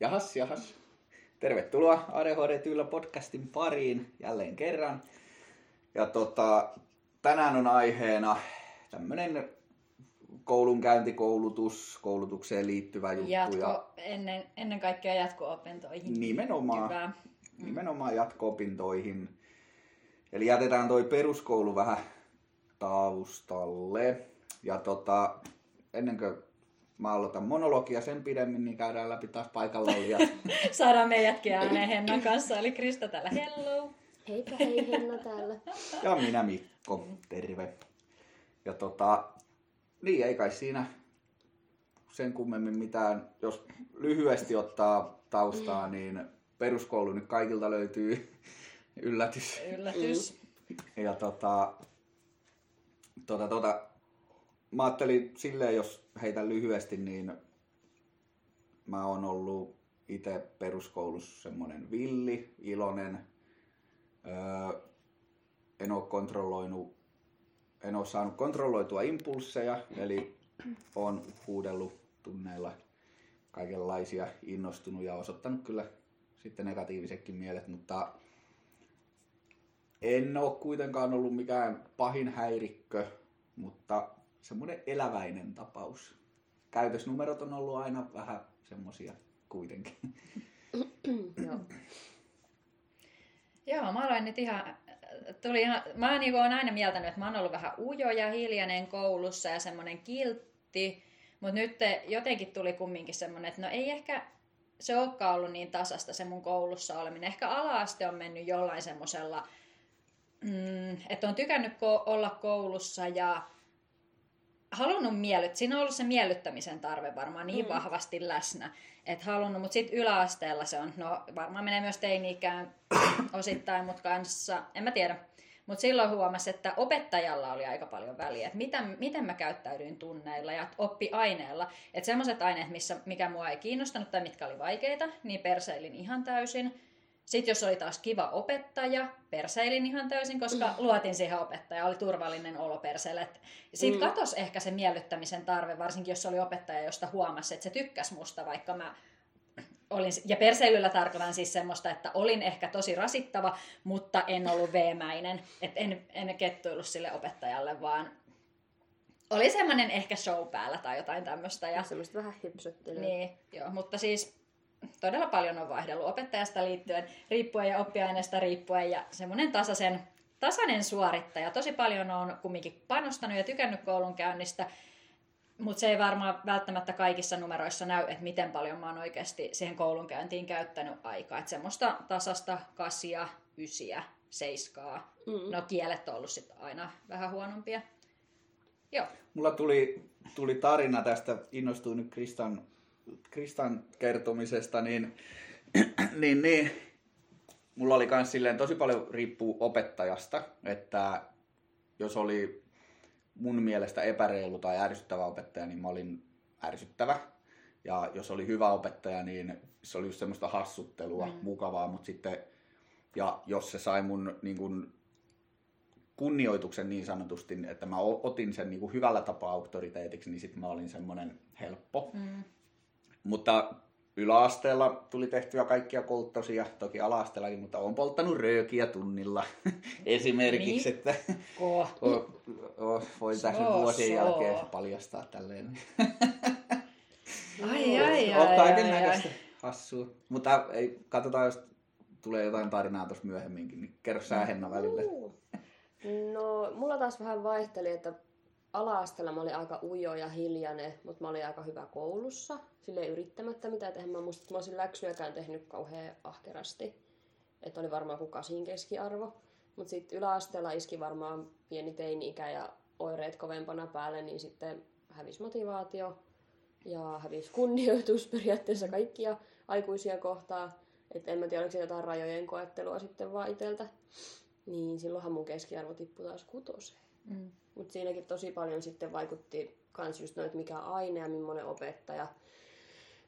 [0.00, 0.74] Jahas, jahas.
[1.40, 5.02] Tervetuloa ADHD Tyylä podcastin pariin jälleen kerran.
[5.94, 6.70] Ja tota,
[7.22, 8.36] tänään on aiheena
[8.90, 9.48] tämmönen
[10.44, 13.30] koulunkäyntikoulutus, koulutukseen liittyvä juttu.
[13.30, 16.20] Jatko, ja ennen, ennen kaikkea jatko-opintoihin.
[16.20, 17.10] Nimenomaan, Hyvä.
[17.62, 19.28] nimenomaan jatko-opintoihin.
[20.32, 21.98] Eli jätetään toi peruskoulu vähän
[22.78, 24.26] taustalle.
[24.62, 25.38] Ja tota,
[25.94, 26.34] ennen kuin
[26.98, 30.18] mä aloitan monologia sen pidemmin, niin käydään läpi taas paikalla ja
[30.72, 33.90] Saadaan meidätkin ääneen Hennan kanssa, eli Krista täällä, hello!
[34.28, 35.54] Heipä hei, Henna täällä.
[36.02, 37.74] ja minä Mikko, terve.
[38.64, 39.24] Ja tota,
[40.02, 40.86] niin ei kai siinä
[42.12, 46.20] sen kummemmin mitään, jos lyhyesti ottaa taustaa, niin
[46.58, 48.32] peruskoulu nyt kaikilta löytyy
[49.02, 49.60] yllätys.
[49.78, 50.40] Yllätys.
[50.96, 51.74] Ja tota,
[53.26, 53.85] tota, tota,
[54.76, 57.32] mä ajattelin silleen, jos heitä lyhyesti, niin
[58.86, 59.76] mä oon ollut
[60.08, 63.18] itse peruskoulussa semmonen villi, iloinen.
[64.26, 64.80] Öö,
[65.80, 66.96] en oo kontrolloinut,
[67.82, 70.36] en oo saanut kontrolloitua impulseja, eli
[70.94, 72.72] on huudellut tunneilla
[73.50, 75.86] kaikenlaisia, innostunut ja osoittanut kyllä
[76.42, 78.12] sitten negatiivisetkin mielet, mutta
[80.02, 83.06] en ole kuitenkaan ollut mikään pahin häirikkö,
[83.56, 84.08] mutta
[84.46, 86.14] semmoinen eläväinen tapaus.
[86.70, 89.12] Käytösnumerot on ollut aina vähän semmosia
[89.48, 89.96] kuitenkin.
[91.46, 91.60] Joo.
[93.66, 94.76] Joo, mä aloin nyt ihan,
[95.42, 98.86] tuli ihan, mä niin olen aina mieltänyt, että mä oon ollut vähän ujo ja hiljainen
[98.86, 101.04] koulussa ja semmoinen kiltti,
[101.40, 101.76] mutta nyt
[102.08, 104.26] jotenkin tuli kumminkin semmoinen, että no ei ehkä
[104.80, 107.28] se olekaan ollut niin tasasta se mun koulussa oleminen.
[107.28, 109.48] Ehkä ala-aste on mennyt jollain semmoisella,
[110.40, 113.42] mm, että on tykännyt ko- olla koulussa ja
[114.76, 117.68] halunnut miellyttää, siinä on ollut se miellyttämisen tarve varmaan niin mm.
[117.68, 118.70] vahvasti läsnä,
[119.06, 122.74] että halunnut, mutta sitten yläasteella se on, no varmaan menee myös teini-ikään
[123.32, 125.16] osittain, mutta kanssa, en mä tiedä.
[125.66, 130.52] Mutta silloin huomasi, että opettajalla oli aika paljon väliä, että miten, miten mä käyttäydyin tunneilla
[130.52, 131.70] ja oppiaineella.
[131.94, 136.24] Että semmoiset aineet, missä, mikä mua ei kiinnostanut tai mitkä oli vaikeita, niin perseilin ihan
[136.24, 136.85] täysin.
[137.26, 140.74] Sitten jos oli taas kiva opettaja, perseilin ihan täysin, koska mm.
[140.78, 143.28] luotin siihen opettajaan, oli turvallinen olo perseelle.
[143.74, 144.06] Sitten mm.
[144.06, 148.46] katos ehkä se miellyttämisen tarve, varsinkin jos oli opettaja, josta huomasi, että se tykkäsi musta,
[148.46, 148.94] vaikka mä
[149.90, 155.42] olin, ja perseilyllä tarkoitan siis semmoista, että olin ehkä tosi rasittava, mutta en ollut veemäinen.
[155.62, 158.10] Et en, en kettuillut sille opettajalle, vaan
[159.30, 161.70] oli semmoinen ehkä show päällä tai jotain tämmöistä.
[161.70, 163.00] Ja, semmoista vähän hipsöttelyä.
[163.00, 164.36] Niin, joo, mutta siis
[165.00, 170.00] todella paljon on vaihdellut opettajasta liittyen, riippuen ja oppiaineesta riippuen ja semmoinen tasaisen,
[170.40, 171.50] tasainen suorittaja.
[171.50, 174.66] Tosi paljon on kumminkin panostanut ja tykännyt koulunkäynnistä,
[175.58, 179.76] mutta se ei varmaan välttämättä kaikissa numeroissa näy, että miten paljon mä oon oikeasti siihen
[179.76, 181.38] koulunkäyntiin käyttänyt aikaa.
[181.38, 185.14] Että semmoista tasasta kasia, ysiä, seiskaa.
[185.26, 185.56] Mm.
[185.56, 187.80] No kielet on ollut sitten aina vähän huonompia.
[188.92, 189.06] Joo.
[189.34, 192.66] Mulla tuli, tuli tarina tästä, innostuin nyt Kristan
[193.30, 195.14] Kristan kertomisesta, niin,
[196.20, 196.70] niin, niin
[197.74, 201.22] mulla oli myös silleen tosi paljon riippuu opettajasta, että
[201.98, 202.64] jos oli
[203.34, 206.22] mun mielestä epäreilu tai ärsyttävä opettaja, niin mä olin
[206.64, 207.20] ärsyttävä.
[207.84, 211.32] Ja jos oli hyvä opettaja, niin se oli just semmoista hassuttelua, mm.
[211.42, 212.38] mukavaa, mutta sitten,
[213.16, 214.92] ja jos se sai mun niin kun,
[216.16, 220.66] kunnioituksen niin sanotusti, että mä otin sen niin kuin hyvällä tapaa auktoriteetiksi, niin sitten mä
[220.66, 222.10] olin semmoinen helppo.
[222.14, 222.44] Mm.
[223.26, 223.74] Mutta
[224.16, 229.44] yläasteella tuli tehtyä kaikkia kolttosia, toki alaasteellakin, mutta olen polttanut röökiä tunnilla
[230.06, 230.98] esimerkiksi, niin.
[230.98, 231.14] että
[231.60, 231.94] oh.
[232.00, 232.42] oh,
[232.78, 234.24] oh, voin tässä so, vuosien so.
[234.24, 235.78] jälkeen paljastaa tälleen.
[237.70, 239.28] ai, ai, ai, ai, kaiken näköistä
[239.62, 240.06] hassua.
[240.28, 241.60] Mutta ei, katsotaan, jos
[242.22, 245.02] tulee jotain tarinaa tuossa myöhemminkin, niin kerro sä Henna välillä.
[246.32, 248.12] No, mulla taas vähän vaihteli, että
[248.76, 252.58] ala mä olin aika ujo ja hiljainen, mutta mä olin aika hyvä koulussa.
[252.80, 254.06] Sille yrittämättä mitä tehdä.
[254.06, 256.94] Mä muistin, että mä olisin läksyjäkään tehnyt kauhean ahkerasti.
[257.62, 259.34] Että oli varmaan kuin kasin keskiarvo.
[259.76, 266.18] Mutta sitten yläasteella iski varmaan pieni teini-ikä ja oireet kovempana päälle, niin sitten hävisi motivaatio
[266.84, 269.36] ja hävisi kunnioitus periaatteessa kaikkia
[269.68, 270.78] aikuisia kohtaa.
[271.14, 273.88] Että en mä tiedä, oliko se jotain rajojen koettelua sitten vaan iteltä.
[274.66, 277.00] Niin silloinhan mun keskiarvo tippui taas kutoseen.
[277.24, 277.50] Mm.
[277.76, 282.26] Mutta siinäkin tosi paljon sitten vaikutti kans just noit mikä aine ja millainen opettaja.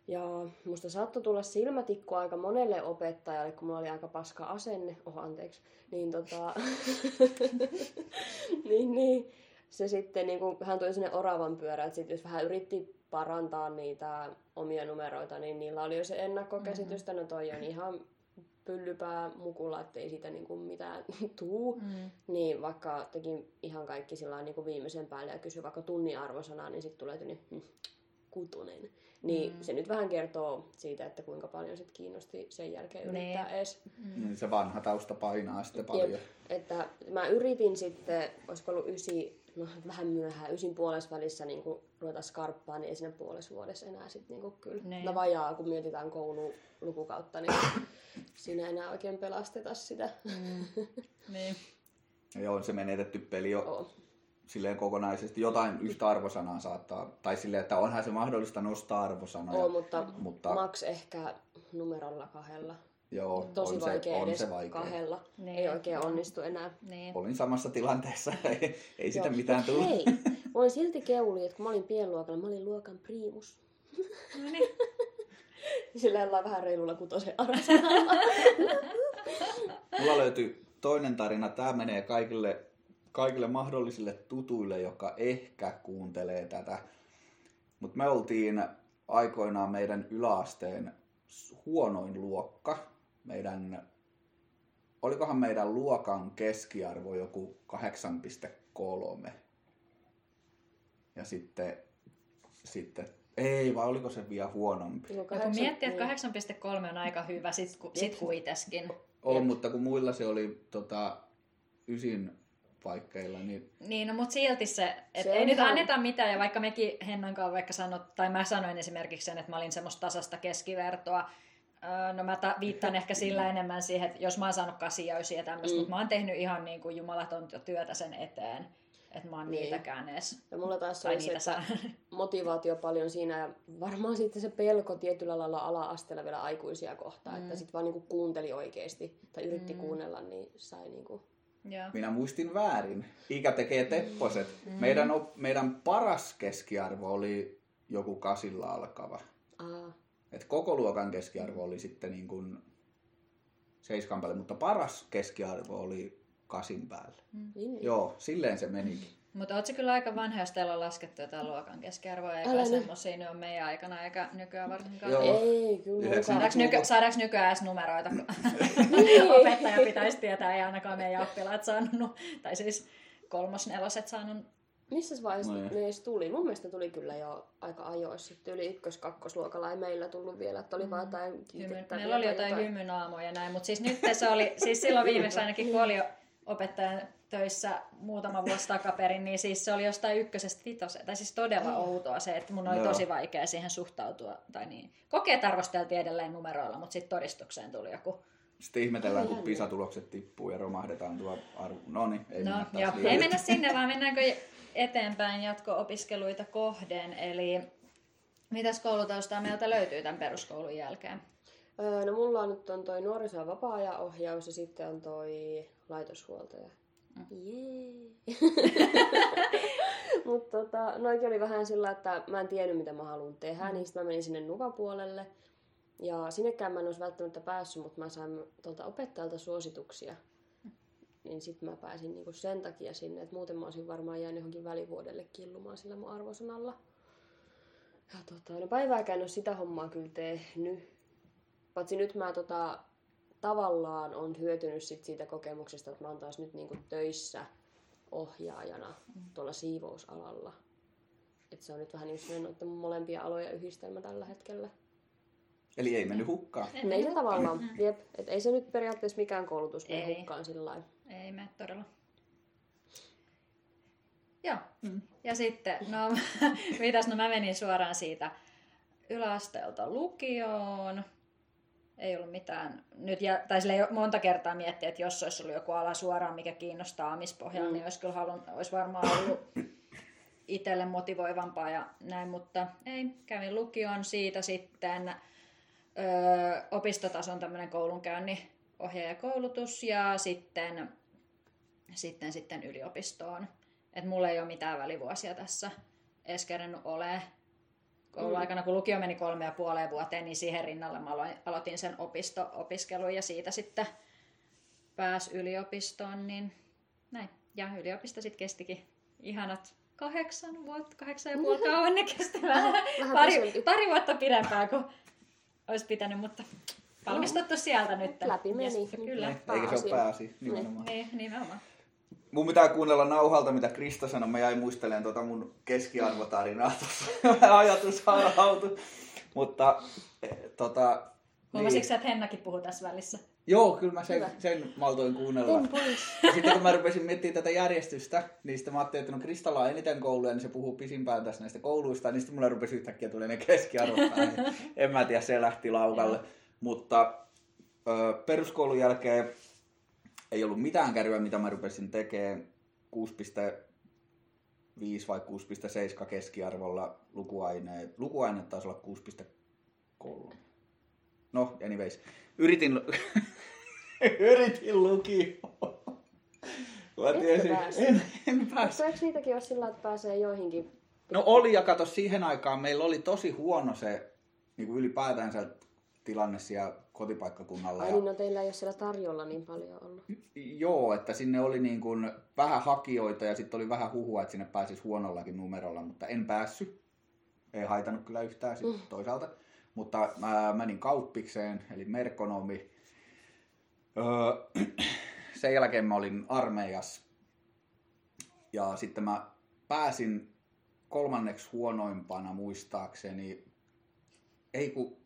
[0.09, 4.97] Ja musta saattoi tulla silmätikku aika monelle opettajalle, kun mulla oli aika paska asenne.
[5.07, 5.61] Oho, anteeksi.
[5.91, 6.55] Niin tota...
[8.69, 9.31] niin, niin.
[9.71, 13.71] Se sitten, niin kun, hän tuli sinne oravan pyörä, että sit jos vähän yritti parantaa
[13.71, 18.01] niitä omia numeroita, niin niillä oli jo se ennakkokäsitys, että no toi on ihan
[18.69, 21.05] pyllypää mukulla, ettei siitä niinku mitään
[21.39, 21.81] tuu.
[21.81, 22.11] Mm.
[22.27, 26.83] Niin vaikka teki ihan kaikki sillä niin viimeisen päälle ja kysyi vaikka tunnin arvosanaa, niin
[26.83, 27.59] sitten tulee niin hm,
[28.31, 28.91] kutunen.
[29.23, 29.63] Niin mm.
[29.63, 33.57] se nyt vähän kertoo siitä, että kuinka paljon sit kiinnosti sen jälkeen yrittää Niin.
[33.57, 33.81] edes.
[34.17, 36.11] Niin se vanha tausta painaa sitten paljon.
[36.11, 41.63] Jep, että mä yritin sitten, olisiko ollut ysi, no vähän myöhään, ysin puolessa välissä niin
[41.63, 44.83] kun ruveta skarppaan, niin ei siinä puolessa vuodessa enää sitten niin kyllä.
[44.85, 45.05] Niin.
[45.05, 47.55] No vajaa, kun mietitään koulu lukukautta, niin
[48.39, 50.11] siinä ei enää oikein pelasteta sitä.
[50.25, 50.65] Mm.
[51.33, 51.57] niin.
[52.35, 53.91] Ja on se menetetty peli jo Oo.
[54.47, 55.41] silleen kokonaisesti.
[55.41, 59.59] Jotain yhtä arvosanaa saattaa, tai silleen, että onhan se mahdollista nostaa arvosanoja.
[59.59, 61.35] Oo, mutta, mutta maks ehkä
[61.73, 62.75] numerolla kahdella.
[63.11, 64.71] joo, Tosi on vaikea se, on edes se vaikea.
[64.83, 65.25] kahdella.
[65.37, 65.59] Niin.
[65.59, 66.71] Ei oikein onnistu enää.
[66.83, 67.17] niin.
[67.17, 69.37] Olin samassa tilanteessa, ei, ei sitä Joo.
[69.37, 69.85] mitään tullut.
[69.85, 70.05] Hei,
[70.55, 73.59] voin silti keuli, että kun mä olin pienluokalla, mä olin luokan priimus.
[74.39, 74.69] No niin.
[75.97, 78.13] Sillä ollaan vähän reilulla kutosen arvosanalla.
[80.01, 81.49] Mulla löytyy toinen tarina.
[81.49, 82.67] Tämä menee kaikille,
[83.13, 86.79] kaikille mahdollisille tutuille, joka ehkä kuuntelee tätä.
[87.81, 88.65] Mutta me oltiin
[89.09, 90.95] aikoinaan meidän yläasteen
[91.67, 92.89] huonoin luokka.
[93.25, 93.89] Meidän,
[95.03, 97.57] olikohan meidän luokan keskiarvo joku
[99.27, 99.31] 8,3.
[101.17, 101.79] Ja sitten,
[102.65, 105.09] sitten ei, vai oliko se vielä huonompi?
[105.09, 108.93] Niin Ja kun miettii, että 8,3 on aika hyvä, sit, ku, sit kuitenkin.
[109.23, 109.45] On, Jep.
[109.45, 111.17] mutta kun muilla se oli tota,
[111.89, 112.31] ysin
[112.83, 116.61] paikkeilla, niin Niin, no mutta silti se, että ei nyt ihan- anneta mitään, ja vaikka
[116.61, 120.37] mekin Hennan kanssa vaikka sanot, tai mä sanoin esimerkiksi sen, että mä olin semmoista tasasta
[120.37, 121.31] keskivertoa,
[121.85, 125.39] Öö, No mä ta- viittaan ehkä sillä enemmän siihen, että jos mä oon saanut kasiöisiä
[125.39, 125.79] ja tämmöistä, Mm.
[125.81, 128.67] mutta mä oon tehnyt ihan niin kuin jumalatonta työtä sen eteen,
[129.29, 129.63] että mä oon Niin.
[129.63, 131.63] niitäkään edes, Ja mulla taas oli se, niitä että saa.
[132.11, 137.43] motivaatio paljon siinä ja varmaan sitten se pelko tietyllä lailla ala-asteella vielä aikuisia kohtaan, mm.
[137.43, 139.81] että sitten vaan niinku kuunteli oikeasti tai yritti mm.
[139.81, 141.23] kuunnella, niin sai niinku...
[141.65, 141.91] Joo.
[141.93, 143.05] minä muistin väärin.
[143.31, 144.47] Ikä tekee tepposet.
[144.79, 149.21] Meidän, op- meidän paras keskiarvo oli joku kasilla alkava.
[149.59, 149.93] Aa,
[150.33, 152.59] Et koko luokan keskiarvo oli sitten niin kuin
[153.81, 157.23] seiskan päälle, mutta paras keskiarvo oli kasin päällä.
[157.33, 157.83] niin, niin.
[157.85, 159.09] Joo, silleen se menikin.
[159.39, 162.67] Mutta ootko kyllä aika vanha, jos teillä on laskettu jotain luokan keskiarvoa, eikä nyt.
[162.67, 165.13] semmosia nyt on meidän aikana, eikä nykyään varsinkaan.
[165.13, 165.23] Joo.
[165.23, 168.11] Ei, kyllä Saadaanko, nyky- saadaanko nykyään edes numeroita?
[168.91, 169.31] Niin.
[169.31, 172.89] Opettaja pitäisi tietää, ei ainakaan meidän oppilaat saanut, nu- tai siis
[173.29, 174.47] kolmosneloset saanut.
[174.91, 176.29] Missä vaiheessa No ne edes tuli?
[176.29, 178.29] Mun mielestä tuli kyllä jo aika ajoissa.
[178.29, 180.91] Sitten yli ykkös-kakkosluokalla ei meillä tullut vielä, että oli mm.
[180.91, 181.47] vaan jotain
[181.91, 185.41] meillä oli tai jotain hymynaamoja ja näin, mutta siis nyt se oli, siis silloin viimeksi
[185.41, 186.05] ainakin kun oli jo
[186.47, 191.07] opettajan töissä muutama vuosi takaperin, niin siis se oli jostain ykkösestä vitoseen.
[191.07, 192.87] Tai siis todella outoa se, että mun oli Joo.
[192.87, 194.39] tosi vaikea siihen suhtautua.
[194.53, 194.93] Tai niin.
[195.09, 198.23] Kokeet arvosteltiin edelleen numeroilla, mutta sitten todistukseen tuli joku.
[198.61, 201.79] Sitten ihmetellään, kun pisatulokset tippuu ja romahdetaan tuo arvo.
[201.87, 204.21] No niin, ei No, mennä taas joo, ei mennä sinne, vaan mennäänkö
[204.75, 207.13] eteenpäin jatko-opiskeluita kohden.
[207.13, 207.61] Eli
[208.51, 211.23] mitäs koulutaustaa meiltä löytyy tämän peruskoulun jälkeen?
[211.81, 215.65] Öö, no mulla on nyt on toi nuoriso- ja vapaa-ajan ohjaus ja sitten on toi
[215.89, 216.69] laitoshuoltaja.
[217.31, 217.37] Mm.
[217.47, 218.11] Jee.
[220.25, 223.75] Mutta tota, noikin oli vähän sillä, että mä en tiennyt mitä mä haluan tehdä, Mm.
[223.75, 225.27] niin sitten mä menin sinne Nuva-puolelle.
[225.99, 230.15] Ja sinnekään mä en olisi välttämättä päässyt, mutta mä sain tuolta opettajalta suosituksia.
[231.25, 234.65] Niin sitten mä pääsin niinku sen takia sinne, että muuten mä olisin varmaan jäänyt johonkin
[234.65, 236.79] välivuodelle killumaan sillä mun arvosanalla.
[238.15, 240.89] Ja tota, no päivääkään en ole sitä hommaa kyllä tehnyt.
[241.75, 242.79] Paitsi nyt mä tota,
[243.41, 247.45] tavallaan on hyötynyt sit siitä kokemuksesta, että mä oon taas nyt niinku töissä
[248.13, 248.95] ohjaajana
[249.35, 250.53] tuolla siivousalalla.
[251.53, 254.69] Et se on nyt vähän just noiden molempia aloja yhdistelmä tällä hetkellä.
[255.77, 256.69] Eli ei mennyt hukkaan.
[256.75, 257.81] Ei Ei se tavallaan, hukkaan.
[257.81, 257.99] jep.
[258.19, 260.19] Et ei se nyt periaatteessa mikään koulutus mene Ei.
[260.19, 260.85] hukkaan sillä lailla.
[261.05, 261.11] Mm.
[261.11, 261.85] Ei mene todella.
[264.43, 264.57] Joo.
[264.83, 265.01] Mm.
[265.25, 265.99] Ja sitten, no
[266.81, 268.31] mitäs, no mä menin suoraan siitä
[269.11, 271.05] yläasteelta lukioon.
[271.99, 275.73] Ei ollut mitään, nyt jä, tai sille monta kertaa miettiä, että jos olisi ollut joku
[275.73, 277.73] ala suoraan, mikä kiinnostaa amispohjalla, mm.
[277.73, 279.41] niin olisi kyllä halun, olisi varmaan ollut
[280.49, 285.09] itselle motivoivampaa ja näin, mutta ei, kävin lukion siitä sitten
[285.99, 288.39] öö, opistotason tämmöinen koulunkäynnin
[288.79, 290.93] ohjaajakoulutus ja sitten,
[291.95, 293.49] sitten, sitten yliopistoon.
[293.93, 295.71] Et mulla ei ole mitään välivuosia tässä
[296.25, 297.23] edes kerännyt ole.
[298.13, 301.95] Kouluaikana, kun lukio meni kolme ja puoleen vuoteen, niin siihen rinnalle mä aloin, aloitin sen
[301.99, 303.87] opisto-opiskelun ja siitä sitten
[304.97, 306.53] pääs yliopistoon, niin
[307.11, 307.29] näin.
[307.55, 308.87] Ja yliopisto sitten kestikin
[309.21, 314.69] ihanat kahdeksan vuotta, kahdeksan ja puoli kauan ne kesti vähän, Vähän pari, pari vuotta pidempään
[314.69, 314.85] kuin
[315.69, 316.43] olisi pitänyt, mutta
[317.07, 318.11] valmistuttu sieltä nyt.
[318.27, 318.79] Läpi meni.
[318.79, 319.29] Yes, kyllä.
[319.29, 319.91] Niin, Eikä se ole Pääasia.
[319.91, 320.87] pääasia, nimenomaan.
[320.87, 321.61] Niin, nimenomaan.
[322.33, 324.29] Mun pitää kuunnella nauhalta, mitä Krista sanoi.
[324.29, 327.47] Mä jäin muistelemaan tota mun keskiarvotarinaa tuossa.
[327.59, 328.77] Ajatus harautui.
[329.35, 329.83] Mutta
[330.23, 331.03] eh, tota...
[331.53, 333.19] Huomasitko sä, että Hennakin puhuu tässä välissä?
[333.47, 334.31] Joo, kyllä mä sen, Hyvä.
[334.39, 335.61] sen maltoin kuunnella.
[336.23, 339.61] Ja sitten kun mä rupesin miettimään tätä järjestystä, niin sitten mä ajattelin, että no Kristalla
[339.61, 343.09] on eniten kouluja, niin se puhuu pisimpään tässä näistä kouluista, niin sitten mulle rupesi yhtäkkiä
[343.09, 343.99] tulee ne keskiarvot.
[344.77, 346.21] En mä tiedä, se lähti laukalle.
[346.61, 347.15] Mutta
[347.89, 349.33] ö, peruskoulun jälkeen
[350.33, 352.49] ei ollut mitään kärryä, mitä mä rupesin tekemään
[352.97, 353.03] 6,5
[355.09, 355.19] vai
[355.99, 357.89] 6,7 keskiarvolla lukuaine.
[357.99, 358.81] Lukuaine taisi olla
[360.05, 360.37] 6,3.
[361.33, 362.01] No, anyways.
[362.39, 362.81] Yritin,
[364.33, 365.79] yritin lukioon.
[366.97, 368.87] Mä tiesin, en, en päässyt.
[368.87, 370.73] Eikö niitäkin ole sillä, että pääsee joihinkin?
[371.13, 374.13] No oli, ja kato siihen aikaan meillä oli tosi huono se
[374.57, 375.47] niin kuin ylipäätään se
[376.05, 377.83] tilanne siellä kotipaikkakunnalla.
[377.83, 380.05] Ai niin, no teillä ei ole siellä tarjolla niin paljon ollut.
[380.35, 384.45] Joo, että sinne oli niin kuin vähän hakijoita ja sitten oli vähän huhua, että sinne
[384.45, 386.81] pääsisi huonollakin numerolla, mutta en päässyt.
[387.55, 388.81] Ei haitanut kyllä yhtään sit Mm.
[388.89, 389.29] toisaalta.
[389.75, 392.71] Mutta mä menin kauppikseen, eli merkonomi.
[393.97, 394.65] Öö,
[395.41, 397.09] sen jälkeen mä olin armeijas.
[398.53, 399.31] Ja sitten mä
[399.69, 400.33] pääsin
[400.89, 403.45] kolmanneksi huonoimpana muistaakseni.
[404.55, 404.97] Ei kun,